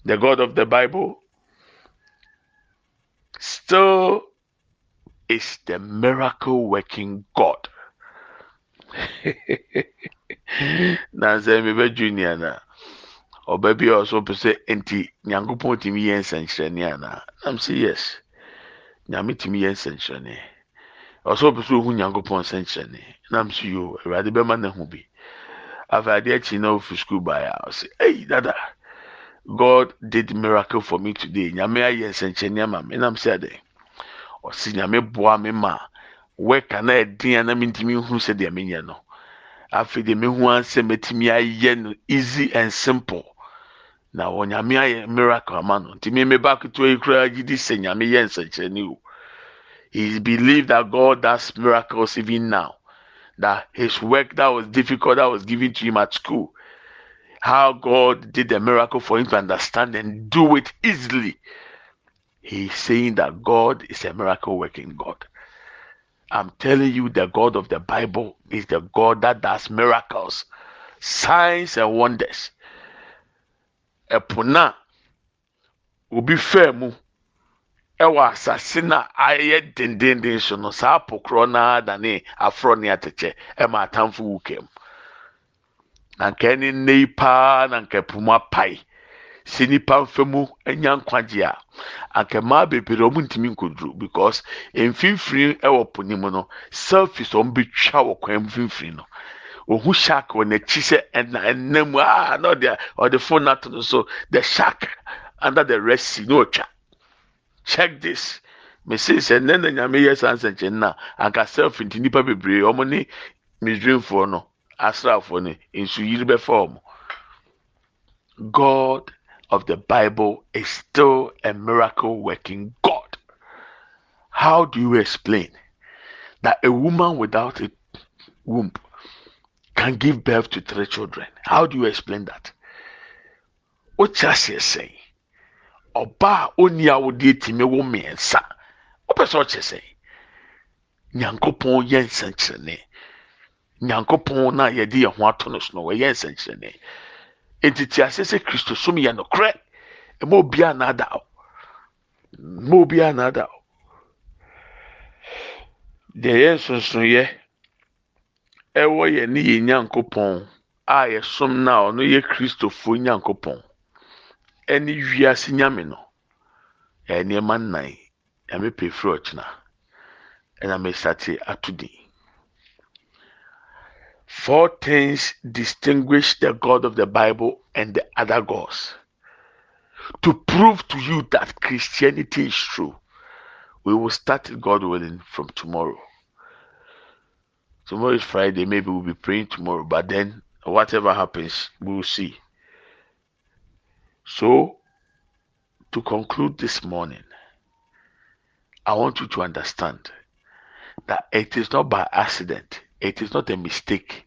the 0.05 0.17
god 0.17 0.39
of 0.39 0.55
the 0.55 0.65
bible 0.65 1.19
still 3.39 4.21
is 5.29 5.59
the 5.65 5.79
miracle 5.79 6.67
working 6.67 7.25
God. 7.35 7.69
na 11.13 11.37
sɛ 11.43 11.53
mebɛ 11.65 11.95
junior 11.95 12.37
na 12.37 12.59
ɔba 13.47 13.73
bi 13.77 13.87
a 13.87 13.95
ɔso 14.03 14.21
pɛ 14.21 14.33
sɛ 14.41 14.51
nti 14.69 15.09
nyankopɔn 15.25 15.79
tumi 15.81 16.01
yɛ 16.07 16.15
nsɛnkyerɛnne 16.21 16.83
anaa 16.93 17.21
nam 17.43 17.57
sɛ 17.57 17.73
yes 17.75 18.17
nyame 19.09 19.33
tumi 19.35 19.59
yɛ 19.61 19.71
nsɛnkyerɛnne. 19.73 20.37
Ɔso 21.25 21.51
pɛ 21.55 21.61
sɛ 21.63 21.73
ohu 21.79 21.91
nyankopɔn 21.93 22.41
nsɛnkyerɛnne. 22.45 23.01
Nam 23.31 23.49
sɛ 23.49 23.63
yo 23.73 23.97
awurade 24.05 24.29
bɛma 24.31 24.59
no 24.59 24.69
ho 24.69 24.85
bi. 24.85 25.05
Afei 25.91 26.21
adeɛ 26.21 26.35
akyi 26.37 26.59
na 26.59 26.69
ofi 26.77 26.95
school 26.97 27.21
baeɛ 27.21 27.49
a 27.49 27.69
ɔsɛ 27.69 27.87
ei 27.99 28.25
dada 28.25 28.53
god 29.57 29.93
did 30.07 30.35
miracle 30.35 30.81
for 30.81 30.99
me 30.99 31.13
today. 31.13 31.49
Nyame 31.51 31.81
ayɛ 31.81 32.09
nsɛnkyerɛnne 32.13 32.61
ama 32.63 32.83
me. 32.83 32.97
Nam 32.97 33.15
sɛ 33.15 33.39
adɛn 33.39 33.59
ɔsi 34.43 34.73
nyame 34.73 35.01
boa 35.01 35.37
ma. 35.37 35.77
Wɛka 36.39 36.83
na 36.83 36.93
na 37.43 37.53
sɛdeɛ 37.55 38.51
menyɛ 38.51 38.85
no. 38.85 38.97
Deɛ 39.71 40.15
ayɛ 41.31 41.77
no 41.77 41.93
easy 42.07 42.53
and 42.53 42.71
simple. 42.73 43.25
Na 44.13 44.25
wɔ 44.25 44.47
nyame 44.49 44.75
ayɛ 44.75 45.07
miracle 45.07 45.57
ama 45.57 45.79
no. 45.79 45.93
Ba 45.93 46.57
ketewa 46.57 46.87
yi 47.35 47.43
sɛ 47.55 47.79
nyame 47.79 48.05
yɛ 48.05 48.89
o. 48.89 48.99
He 49.91 50.19
believed 50.19 50.69
that 50.69 50.89
god 50.91 51.21
does 51.21 51.55
miracles 51.55 52.17
even 52.17 52.49
now. 52.49 52.75
That 53.37 53.67
his 53.73 54.01
work 54.01 54.35
that 54.35 54.47
was 54.47 54.67
difficult 54.67 55.17
that 55.17 55.25
was 55.25 55.45
given 55.45 55.73
to 55.73 55.85
him 55.85 55.97
at 55.97 56.13
school 56.13 56.53
how 57.43 57.73
god 57.73 58.31
did 58.31 58.47
the 58.47 58.57
miracle 58.57 59.01
for 59.01 59.19
him 59.19 59.25
to 59.25 59.35
understand 59.35 59.93
and 59.95 60.29
do 60.29 60.55
it 60.55 60.71
easily 60.81 61.37
He's 62.43 62.75
saying 62.75 63.15
that 63.15 63.41
God 63.41 63.85
is 63.89 64.03
a 64.03 64.13
miracle 64.13 64.59
working 64.59 64.95
God. 64.97 65.25
I'm 66.29 66.51
telling 66.59 66.91
you, 66.93 67.07
the 67.09 67.27
God 67.27 67.55
of 67.55 67.69
the 67.69 67.79
Bible 67.79 68.35
is 68.49 68.65
the 68.65 68.81
God 68.81 69.21
that 69.21 69.39
does 69.41 69.69
miracles, 69.69 70.43
signs, 70.99 71.77
and 71.77 71.93
wonders. 71.97 72.51
Will 76.09 76.21
be 76.21 76.35
fair 76.35 76.73
mu 76.73 76.91
ɛwɔ 77.99 78.31
asase 78.33 78.81
na 78.83 79.07
ayɛ 79.17 79.73
dendenden 79.73 80.39
so 80.41 80.55
no 80.57 80.71
saa 80.71 80.99
pokorɔ 80.99 81.49
naa 81.49 81.81
dane 81.81 82.21
aforɔ 82.39 82.77
ne 82.79 82.89
atɛkyɛ 82.89 83.33
ɛma 83.57 83.89
po 88.07 88.19
mu 88.19 88.39
sɛ 89.45 89.67
nipa 89.69 89.95
nfa 90.03 90.23
mu 90.25 90.47
nkwagye 90.65 91.43
a 91.43 91.57
anka 92.15 92.39
bebree 92.69 93.03
ɔmo 93.07 93.19
ntumi 93.25 93.49
nkoduro 93.53 93.97
because 93.97 94.43
mfimfini 94.73 95.59
ɛwɔ 95.59 95.93
po 95.93 96.01
ne 96.03 96.15
mu 96.15 96.29
no 96.31 96.47
selfies 96.71 97.31
ɔmo 97.33 97.53
betwa 97.53 97.99
wɔ 98.07 98.19
kwan 98.21 98.45
mfimfini 98.47 98.95
no. 98.97 99.05
Ohun 99.67 99.93
shark 99.93 100.29
wɔ 100.29 100.43
n'akyi 100.45 100.81
sɛ 100.89 100.97
ɛna 101.13 101.39
ɛnam 101.49 101.95
aa 101.99 102.37
na 102.37 102.53
ɔde 102.53 102.77
ɔde 102.97 103.19
phone 103.19 103.47
ato 103.47 103.69
no 103.69 103.81
so 103.81 104.07
the 104.29 104.41
shark 104.41 104.87
under 105.39 105.63
the 105.63 105.79
red 105.81 105.99
sea 105.99 106.25
na 106.25 106.35
ɔtwa. 106.43 106.65
Check 107.65 108.01
this. 108.01 108.41
Mesi 108.85 109.15
sɛ 109.15 109.39
nnɛ 109.39 109.61
na 109.61 109.69
nyame 109.69 109.99
yɛ 110.03 110.17
saa 110.17 110.33
nsɛnkyɛn 110.35 110.73
na 110.73 110.93
anka 111.17 111.45
selfie 111.47 111.85
nti 111.87 111.99
nipa 111.99 112.23
bebree 112.23 112.61
ɔmo 112.61 112.87
ne 112.87 113.07
misraimfoɔ 113.61 114.29
no 114.29 114.47
asraafoɔ 114.79 115.43
no 115.43 115.55
nsu 115.73 116.03
yiri 116.03 116.25
bɛfa 116.25 116.53
ɔmo. 116.67 116.79
God 118.51 119.13
of 119.53 119.65
the 119.67 119.77
bible 119.77 120.43
is 120.53 120.67
still 120.67 121.31
a 121.43 121.53
miracle 121.53 122.15
working 122.21 122.73
god 122.83 123.17
how 124.29 124.65
do 124.65 124.79
you 124.79 124.93
explain 124.95 125.51
that 126.43 126.57
a 126.63 126.71
woman 126.71 127.17
without 127.17 127.61
a 127.61 127.71
womb 128.45 128.71
can 129.75 129.95
give 129.95 130.23
birth 130.23 130.49
to 130.51 130.61
three 130.61 130.85
children. 130.85 131.27
How 131.41 131.65
do 131.65 131.77
you 131.77 131.85
explain 131.85 132.25
that? 132.25 132.51
What's 133.95 134.21
aseɛ 134.21 134.59
sɛn 134.59 134.91
ɔbaa 135.95 136.53
onni 136.57 136.85
awodeɛ 136.95 137.33
tìmi 137.41 137.65
wo 137.71 137.83
mmiɛnsa 137.83 138.41
wopɛ 139.07 139.23
sɛ 139.31 139.37
ɔkyɛ 139.43 139.61
sɛn 139.69 139.83
nyankopɔn 141.13 141.87
yɛ 141.91 141.99
nsɛnkyerɛnne 142.07 142.79
nyankopɔn 143.81 144.55
na 144.55 144.65
yɛn 144.69 145.13
ho 145.15 145.25
ato 145.27 145.49
no 145.49 145.59
so 145.59 145.73
nsɛnkyerɛnne 147.63 147.67
etiti 147.67 148.01
ase 148.03 148.23
sɛ 148.23 148.39
kristo 148.43 148.75
som 148.75 148.95
yɛ 148.97 149.15
no 149.15 149.23
korɛ 149.23 149.51
ɛma 150.21 150.35
obiara 150.37 150.73
n'ada 150.73 151.07
o. 151.15 151.21
Ɛma 152.37 152.75
obiara 152.83 153.13
n'ada 153.13 153.43
o. 153.47 153.57
Deɛ 156.15 156.35
yɛ 156.43 156.51
nsonsonoyɛ 156.55 157.23
ɛwɔ 158.75 159.03
yɛ 159.15 159.23
ne 159.29 159.39
yɛ 159.41 159.61
nyankopɔn 159.67 160.47
a 160.87 161.07
yɛsom 161.07 161.63
na 161.63 161.73
ɔno 161.87 162.01
yɛ 162.03 162.21
kristofoɔ 162.31 162.95
nyankopɔn 162.99 163.59
ɛne 164.67 164.91
wiase 165.09 165.51
nyame 165.53 165.83
no 165.87 165.97
ɛyɛ 167.07 167.23
nneɛma 167.23 167.55
nnan 167.59 167.97
nyame 168.49 168.69
firi 168.77 169.11
ɔkyena 169.17 169.45
ɛna 170.61 170.75
mesate 170.83 171.39
ato 171.47 171.71
din 171.71 172.02
four 174.41 174.71
things 174.81 175.33
distinguish 175.49 176.39
the 176.39 176.53
god 176.53 176.85
of 176.85 176.95
the 176.95 177.05
bible 177.05 177.59
and 177.75 177.93
the 177.93 178.05
other 178.17 178.41
gods 178.41 178.93
to 180.21 180.33
prove 180.33 180.85
to 180.87 180.97
you 180.99 181.25
that 181.31 181.55
christianity 181.61 182.47
is 182.47 182.55
true 182.55 182.95
we 183.83 183.93
will 183.93 184.09
start 184.09 184.49
god 184.59 184.83
willing 184.83 185.19
from 185.31 185.47
tomorrow 185.49 185.97
Tomorrow 187.85 188.15
is 188.15 188.23
Friday. 188.23 188.65
Maybe 188.65 188.89
we'll 188.89 189.01
be 189.01 189.13
praying 189.13 189.47
tomorrow, 189.47 189.83
but 189.83 190.07
then 190.07 190.41
whatever 190.63 191.13
happens, 191.13 191.69
we 191.81 191.93
will 191.93 192.03
see. 192.03 192.37
So, 194.25 194.77
to 195.91 196.01
conclude 196.01 196.57
this 196.57 196.83
morning, 196.83 197.23
I 198.85 198.93
want 198.93 199.19
you 199.19 199.27
to 199.27 199.43
understand 199.43 200.11
that 201.07 201.27
it 201.31 201.57
is 201.57 201.71
not 201.71 201.89
by 201.89 202.07
accident, 202.11 202.81
it 203.01 203.21
is 203.21 203.33
not 203.33 203.49
a 203.49 203.57
mistake 203.57 204.22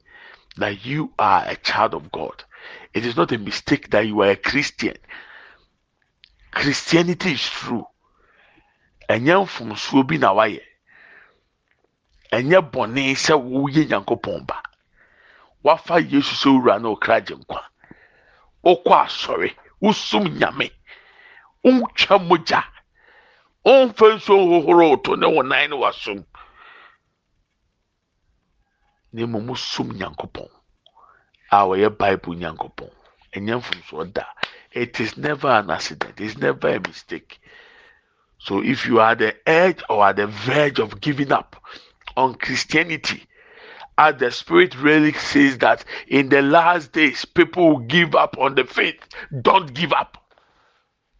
that 0.56 0.84
you 0.84 1.12
are 1.18 1.44
a 1.46 1.56
child 1.56 1.94
of 1.94 2.10
God. 2.12 2.44
It 2.94 3.04
is 3.06 3.16
not 3.16 3.32
a 3.32 3.38
mistake 3.38 3.90
that 3.90 4.06
you 4.06 4.20
are 4.22 4.30
a 4.30 4.36
Christian. 4.36 4.96
Christianity 6.50 7.32
is 7.32 7.48
true. 7.48 7.86
ɛnyɛ 9.08 9.34
mfomsoɔ 9.44 10.06
bi 10.08 10.16
na 10.16 10.32
wayɛ 10.34 10.62
ɛnyɛ 12.32 12.58
bɔne 12.72 13.14
sɛ 13.14 13.34
woyɛ 13.38 13.86
nyankopɔn 13.88 14.46
ba 14.46 14.62
wafa 15.62 16.00
yesu 16.00 16.34
sɛ 16.34 16.48
owura 16.50 16.80
na 16.82 16.88
ɔkra 16.94 17.24
gye 17.26 17.36
nkwa 17.36 17.62
wokɔ 18.64 18.92
asɔre 19.06 19.54
wosom 19.80 20.24
nyame 20.38 20.70
to 25.04 25.16
ne 25.16 25.26
wo 25.26 25.42
nan 25.42 25.70
ne 25.70 25.76
na 29.12 29.26
mmom 29.26 29.46
wosom 29.48 29.92
nyankopɔn 29.92 30.50
a 31.50 31.58
ɔyɛ 31.64 31.96
bible 31.98 32.34
nyankopɔn 32.34 32.90
ɛnyɛ 33.34 34.12
da 34.12 34.24
it 34.72 35.00
is 35.00 35.16
never 35.16 35.48
an 35.48 35.70
accident 35.70 36.20
it's 36.20 36.36
never 36.36 36.68
a 36.68 36.80
mistake 36.80 37.40
so 38.38 38.62
if 38.62 38.86
you 38.86 39.00
are 39.00 39.14
the 39.14 39.34
edge 39.48 39.82
or 39.88 40.06
at 40.06 40.16
the 40.16 40.26
verge 40.26 40.78
of 40.78 41.00
giving 41.00 41.32
up 41.32 41.56
on 42.16 42.34
Christianity. 42.34 43.24
As 43.98 44.16
the 44.16 44.30
Spirit 44.30 44.76
really 44.76 45.12
says 45.12 45.58
that 45.58 45.84
in 46.06 46.28
the 46.28 46.42
last 46.42 46.92
days, 46.92 47.24
people 47.24 47.68
will 47.68 47.78
give 47.80 48.14
up 48.14 48.36
on 48.38 48.54
the 48.54 48.64
faith. 48.64 49.00
Don't 49.42 49.72
give 49.72 49.92
up. 49.92 50.18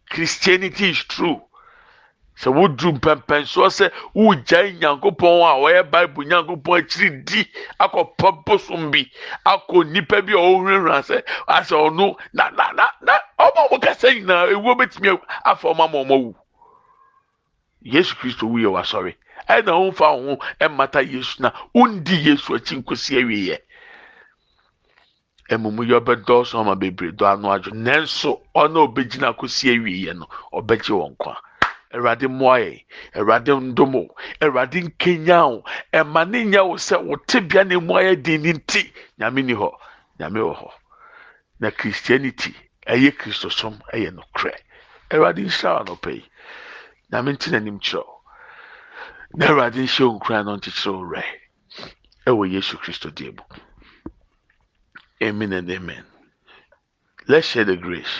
Christianity 0.09 0.91
is 0.91 0.97
true. 0.99 1.41
Sɛ 2.41 2.49
woduru 2.53 2.91
mpɛmpɛnsoɔ 2.97 3.67
sɛ 3.77 3.85
wogyae 4.13 4.77
nyankopɔn 4.79 5.41
a 5.41 5.51
ɔyɛ 5.65 5.81
bible 5.91 6.23
nyankopɔn 6.29 6.79
akyiri 6.79 7.09
di 7.25 7.41
akɔpɔ 7.79 8.45
bosom 8.45 8.91
bi 8.91 9.09
akɔ 9.45 9.85
nipa 9.91 10.21
bi 10.21 10.33
a 10.33 10.37
ɔwurawura 10.37 11.01
sɛ 11.01 11.17
asɛ 11.47 11.75
ɔno 11.87 12.15
na 12.33 12.49
na 12.49 12.71
na 12.77 12.85
na 13.01 13.13
ɔma 13.39 13.61
ɔmo 13.69 13.81
kasa 13.81 14.07
nyinaa 14.13 14.53
ewuo 14.53 14.75
betumi 14.77 15.17
afa 15.45 15.67
ɔmo 15.67 15.83
ama 15.83 15.97
ɔmo 16.03 16.13
awu. 16.13 16.35
Yesu 17.81 18.15
kristo 18.15 18.45
wuyɛ 18.45 18.69
wasɔre 18.69 19.15
ɛna 19.49 19.73
womfa 19.73 20.13
wo 20.13 20.35
ho 20.35 20.69
mmata 20.69 21.01
yesu 21.01 21.41
na 21.41 21.51
wondi 21.73 22.15
yesu 22.21 22.53
akyi 22.53 22.77
nkosi 22.77 23.17
awieɛ 23.17 23.57
mmom 25.57 25.77
yɛ 25.89 25.97
ɔbɛdɔɔso 26.01 26.59
ama 26.59 26.75
bebree 26.75 27.11
dɔ 27.11 27.33
ano 27.33 27.49
adwo. 27.49 27.71
Nanso 27.73 28.41
ɔna 28.53 28.85
ɔbɛgyina 28.85 29.35
kosi 29.37 29.73
awieɛ 29.73 30.13
no 30.13 30.27
ɔbɛgye 30.53 30.93
wɔn 30.93 31.17
kwa 31.17 31.41
awurade 31.93 32.27
mmoa 32.27 32.57
yɛn. 32.59 32.83
Awurade 33.15 33.51
ndom 33.61 33.95
o 33.95 34.15
awurade 34.41 34.79
nkenya 34.87 35.39
o 35.45 35.63
ɛma 35.93 36.29
ne 36.29 36.43
nya 36.45 36.63
wo 36.63 36.75
sɛ 36.75 37.03
wo 37.03 37.15
tebea 37.27 37.63
ne 37.67 37.77
mu 37.77 37.93
ayɛ 37.93 38.21
den 38.23 38.41
ne 38.43 38.53
nti 38.53 38.91
nyame 39.19 39.41
ni 39.45 39.53
hɔ. 39.53 39.71
Nyame 40.19 40.39
wɔ 40.39 40.53
hɔ. 40.61 40.71
Na 41.59 41.71
christianity 41.71 42.55
ɛyɛ 42.87 43.11
kristosom 43.17 43.81
ɛyɛ 43.93 44.11
nokorɛ. 44.15 44.53
Awurade 45.11 45.41
nhyira 45.45 45.69
wɔ 45.75 45.79
anɔpa 45.85 46.11
yi. 46.13 46.25
Nyame 47.11 47.33
nti 47.35 47.51
n'anim 47.51 47.79
kyerɛw 47.79 48.09
na 49.35 49.45
awurade 49.47 49.75
nhyɛ 49.83 50.01
wo 50.07 50.19
nkura 50.19 50.45
no 50.45 50.57
nkyekyere 50.57 50.93
wo 50.93 51.03
werɛ. 51.05 51.23
Ɛwɔ 52.27 52.51
yesu 52.51 52.77
kristo 52.77 53.09
deɛ 53.09 53.35
mu. 53.35 53.43
Amen 55.21 55.53
and 55.53 55.69
amen. 55.71 56.05
Let's 57.27 57.47
share 57.47 57.65
the 57.65 57.75
grace. 57.75 58.19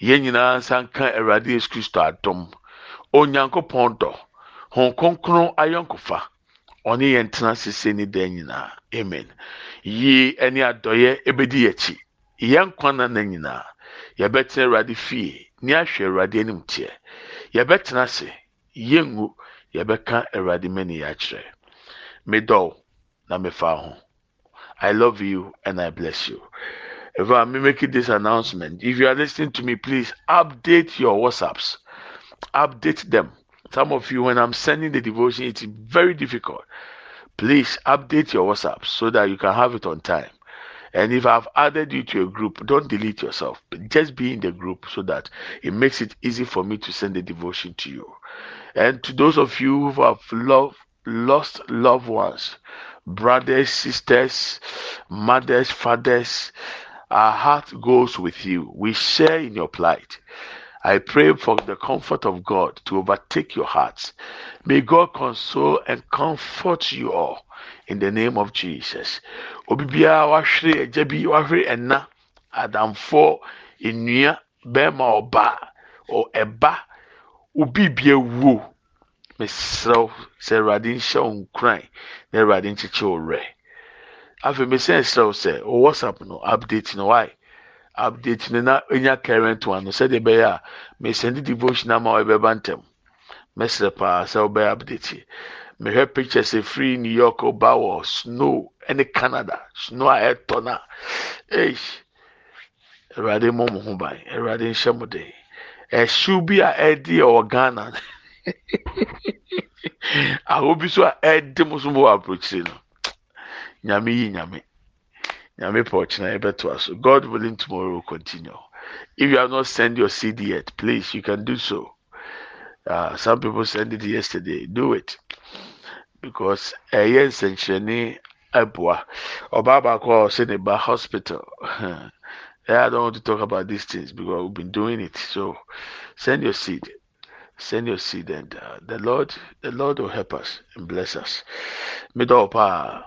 Yɛn 0.00 0.22
nyinaa 0.22 0.58
nsa 0.58 0.82
nka 0.82 1.04
Awurade 1.18 1.50
Yesu 1.50 1.68
Kristo 1.70 2.00
adom. 2.00 2.50
Onyankopɔn 3.12 3.98
dɔ. 4.00 4.10
Hon 4.74 4.92
kronkron 4.98 5.54
ayɔnkofa. 5.56 6.20
Ɔne 6.86 7.06
yɛn 7.14 7.30
tena 7.30 7.54
sese 7.54 7.92
ne 7.94 8.06
dan 8.06 8.36
nyinaa. 8.36 8.70
Amen. 8.94 9.26
Yie 9.82 10.36
ne 10.50 10.60
adɔyɛ 10.60 11.22
ebedi 11.26 11.66
yɛkyi. 11.66 11.96
Yɛn 12.40 12.72
nkwa 12.72 12.92
na 12.96 13.08
nyinaa. 13.08 13.64
Yɛbɛtena 14.18 14.64
Awurade 14.64 14.94
fie. 14.96 15.50
Ne 15.62 15.72
ahwɛ 15.72 16.04
Awurade 16.06 16.40
anim 16.40 16.62
teɛ. 16.62 16.90
yɛbɛtena 17.54 18.02
ase 18.02 18.28
yɛngu 18.90 19.26
yɛbɛka 19.74 20.16
awurade 20.36 20.68
mani 20.68 20.96
akyerɛ 21.10 21.44
medɔw 22.30 22.76
na 23.28 23.38
mefa 23.38 23.70
ho 23.80 23.92
i 24.80 24.92
love 24.92 25.20
you 25.20 25.52
and 25.64 25.80
i 25.80 25.90
bless 25.90 26.28
you 26.28 26.40
if 27.18 27.30
i'm 27.30 27.52
making 27.62 27.92
this 27.92 28.10
announcement 28.10 28.82
if 28.84 28.98
you 28.98 29.08
are 29.08 29.16
listening 29.16 29.52
to 29.52 29.64
me 29.64 29.76
please 29.76 30.14
update 30.30 30.98
your 31.00 31.18
whatsapps 31.18 31.78
update 32.54 33.10
them 33.10 33.32
Some 33.74 33.92
of 33.92 34.10
you, 34.12 34.24
when 34.24 34.38
I'm 34.38 34.54
sending 34.54 34.92
the 34.92 35.02
devotion, 35.02 35.46
it's 35.46 35.62
very 35.62 36.14
difficult. 36.14 36.64
Please 37.38 37.78
update 37.86 38.32
your 38.34 38.52
WhatsApp 38.54 38.86
so 38.86 39.10
that 39.10 39.30
you 39.30 39.38
can 39.38 39.54
have 39.54 39.74
it 39.74 39.86
on 39.86 40.00
time. 40.00 40.30
And 40.94 41.12
if 41.12 41.26
I've 41.26 41.48
added 41.56 41.92
you 41.92 42.04
to 42.04 42.24
a 42.24 42.30
group, 42.30 42.66
don't 42.66 42.88
delete 42.88 43.22
yourself. 43.22 43.62
Just 43.88 44.16
be 44.16 44.34
in 44.34 44.40
the 44.40 44.52
group 44.52 44.86
so 44.92 45.02
that 45.04 45.30
it 45.62 45.74
makes 45.74 46.00
it 46.02 46.16
easy 46.22 46.44
for 46.44 46.64
me 46.64 46.78
to 46.78 46.92
send 46.92 47.16
the 47.16 47.22
devotion 47.22 47.74
to 47.78 47.90
you. 47.90 48.06
And 48.74 49.02
to 49.04 49.12
those 49.14 49.38
of 49.38 49.60
you 49.60 49.92
who 49.92 50.02
have 50.02 50.20
loved, 50.32 50.76
lost 51.06 51.60
loved 51.70 52.08
ones, 52.08 52.56
brothers, 53.06 53.70
sisters, 53.70 54.60
mothers, 55.10 55.70
fathers, 55.70 56.52
our 57.10 57.32
heart 57.32 57.72
goes 57.80 58.18
with 58.18 58.44
you. 58.44 58.70
We 58.74 58.92
share 58.92 59.38
in 59.38 59.54
your 59.54 59.68
plight. 59.68 60.18
I 60.84 60.98
pray 60.98 61.34
for 61.34 61.56
the 61.56 61.76
comfort 61.76 62.24
of 62.24 62.44
God 62.44 62.80
to 62.84 62.98
overtake 62.98 63.56
your 63.56 63.66
hearts. 63.66 64.12
May 64.64 64.80
God 64.80 65.12
console 65.12 65.80
and 65.86 66.08
comfort 66.10 66.92
you 66.92 67.12
all 67.12 67.44
in 67.88 67.98
the 67.98 68.10
name 68.10 68.38
of 68.38 68.52
Jesus. 68.52 69.20
Obi 69.68 69.84
biara 69.86 70.28
wahwere 70.28 70.86
agya 70.86 71.08
bi 71.08 71.26
wahwere 71.26 71.66
ɛna 71.66 72.06
adamfo 72.54 73.40
nnua 73.80 74.38
bɛrima 74.64 75.06
ɔba 75.20 75.58
ɔ 76.10 76.30
ɛba 76.32 76.78
obi 77.56 77.88
bi 77.88 78.10
ewuo 78.14 78.62
mesrɛw 79.38 80.10
sɛ 80.40 80.58
awurade 80.58 80.94
nhyɛ 80.94 81.20
wo 81.22 81.30
nkuran 81.34 81.82
na 82.32 82.40
awurade 82.40 82.68
nkyekye 82.72 83.02
wo 83.02 83.18
werɛ 83.18 83.42
afei 84.46 84.66
mesɛ 84.70 84.94
nsrɛw 85.02 85.30
sɛ 85.42 85.52
o 85.64 85.72
whatsapp 85.82 86.20
no 86.20 86.38
update 86.44 86.94
no 86.96 87.06
why? 87.06 87.32
Update 87.98 88.50
no 88.52 88.60
na 88.60 88.80
enya 88.90 89.16
current 89.22 89.66
one 89.66 89.84
no 89.84 89.90
sɛdeɛ 89.90 90.20
ɛbɛyɛ 90.22 90.46
a 90.46 90.62
mesɛnde 91.02 91.42
devotion 91.42 91.90
ama 91.90 92.10
ɔbɛba 92.22 92.50
ntɛm. 92.60 92.82
Mɛsrɛ 93.58 93.90
paa 93.96 94.24
sɛ 94.24 94.38
wobɛyɛ 94.46 94.70
update. 94.74 95.24
Mehwɛ 95.80 96.14
pictures 96.14 96.52
efiri 96.54 96.96
new 96.98 97.10
york 97.10 97.38
ɔba 97.38 97.74
wɔ 97.74 98.06
snow 98.06 98.72
ɛne 98.88 99.12
canada. 99.12 99.60
Snow 99.74 100.08
a 100.08 100.34
ɛtɔ 100.34 100.62
na. 100.62 100.78
Ɛy 101.50 101.76
awurade 103.16 103.50
mmɔ 103.50 103.72
mo 103.72 103.80
ho 103.80 103.96
ban. 103.96 104.22
Awurade 104.30 104.70
nhyɛ 104.70 104.98
mo 104.98 105.06
den. 105.06 105.32
Ɛhyew 105.92 106.46
bi 106.46 106.60
a 106.62 106.72
ɛdi 106.94 107.18
ɛwɔ 107.26 107.48
ghana. 107.48 107.92
Aho 110.46 110.74
bi 110.76 110.86
so 110.86 111.02
a 111.04 111.16
ɛdi 111.22 111.66
mo 111.68 111.78
so 111.78 111.90
mo 111.90 112.02
wɔ 112.06 112.14
aburokyire 112.22 112.64
no 112.64 112.72
nyame 113.84 114.12
yi 114.12 114.30
nyame. 114.30 114.62
Nyame 115.58 115.82
pɛ 115.84 115.94
ɔkyena 116.06 116.38
yɛbɛtoa 116.38 116.80
so 116.80 116.94
god 116.94 117.24
willing 117.24 117.56
tomorrow 117.56 117.90
will 117.94 118.02
continue. 118.02 118.56
If 119.16 119.30
you 119.30 119.38
have 119.38 119.50
not 119.50 119.66
sent 119.66 119.98
your 119.98 120.08
cd 120.08 120.46
yet 120.54 120.72
please 120.76 121.14
you 121.14 121.22
can 121.22 121.44
do 121.44 121.56
so. 121.56 121.94
Uh, 122.86 123.16
some 123.16 123.40
people 123.40 123.64
sent 123.64 123.92
it 123.92 124.02
yesterday. 124.02 124.66
Do 124.66 124.94
it. 124.94 125.16
Because 126.22 126.74
ɛyɛ 126.92 127.28
nsɛnkyerɛnne 127.28 128.18
ɛboa 128.54 129.04
ɔbaa 129.52 129.82
baako 129.82 130.08
a 130.12 130.28
ɔsɛ 130.28 130.48
ne 130.48 130.56
ba 130.56 130.76
hospital. 130.76 131.46
I 132.70 132.90
don't 132.90 133.02
want 133.02 133.14
to 133.14 133.22
talk 133.22 133.40
about 133.40 133.66
these 133.66 133.84
things 133.86 134.12
because 134.12 134.42
we've 134.42 134.54
been 134.54 134.70
doing 134.70 135.00
it. 135.00 135.16
So 135.16 135.56
send 136.16 136.42
your 136.42 136.52
seed, 136.52 136.82
send 137.56 137.86
your 137.86 137.96
seed, 137.96 138.28
and 138.28 138.54
uh, 138.54 138.78
the 138.86 138.98
Lord, 138.98 139.34
the 139.62 139.70
Lord 139.70 139.98
will 139.98 140.08
help 140.08 140.34
us 140.34 140.60
and 140.76 140.86
bless 140.86 141.16
us. 141.16 141.44
Middle 142.14 142.46
power. 142.48 143.04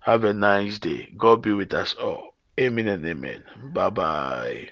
Have 0.00 0.24
a 0.24 0.32
nice 0.34 0.78
day. 0.78 1.12
God 1.16 1.42
be 1.42 1.52
with 1.52 1.72
us 1.74 1.94
all. 1.94 2.34
Amen 2.58 2.88
and 2.88 3.06
amen. 3.06 3.44
Bye 3.72 3.90
bye. 3.90 4.70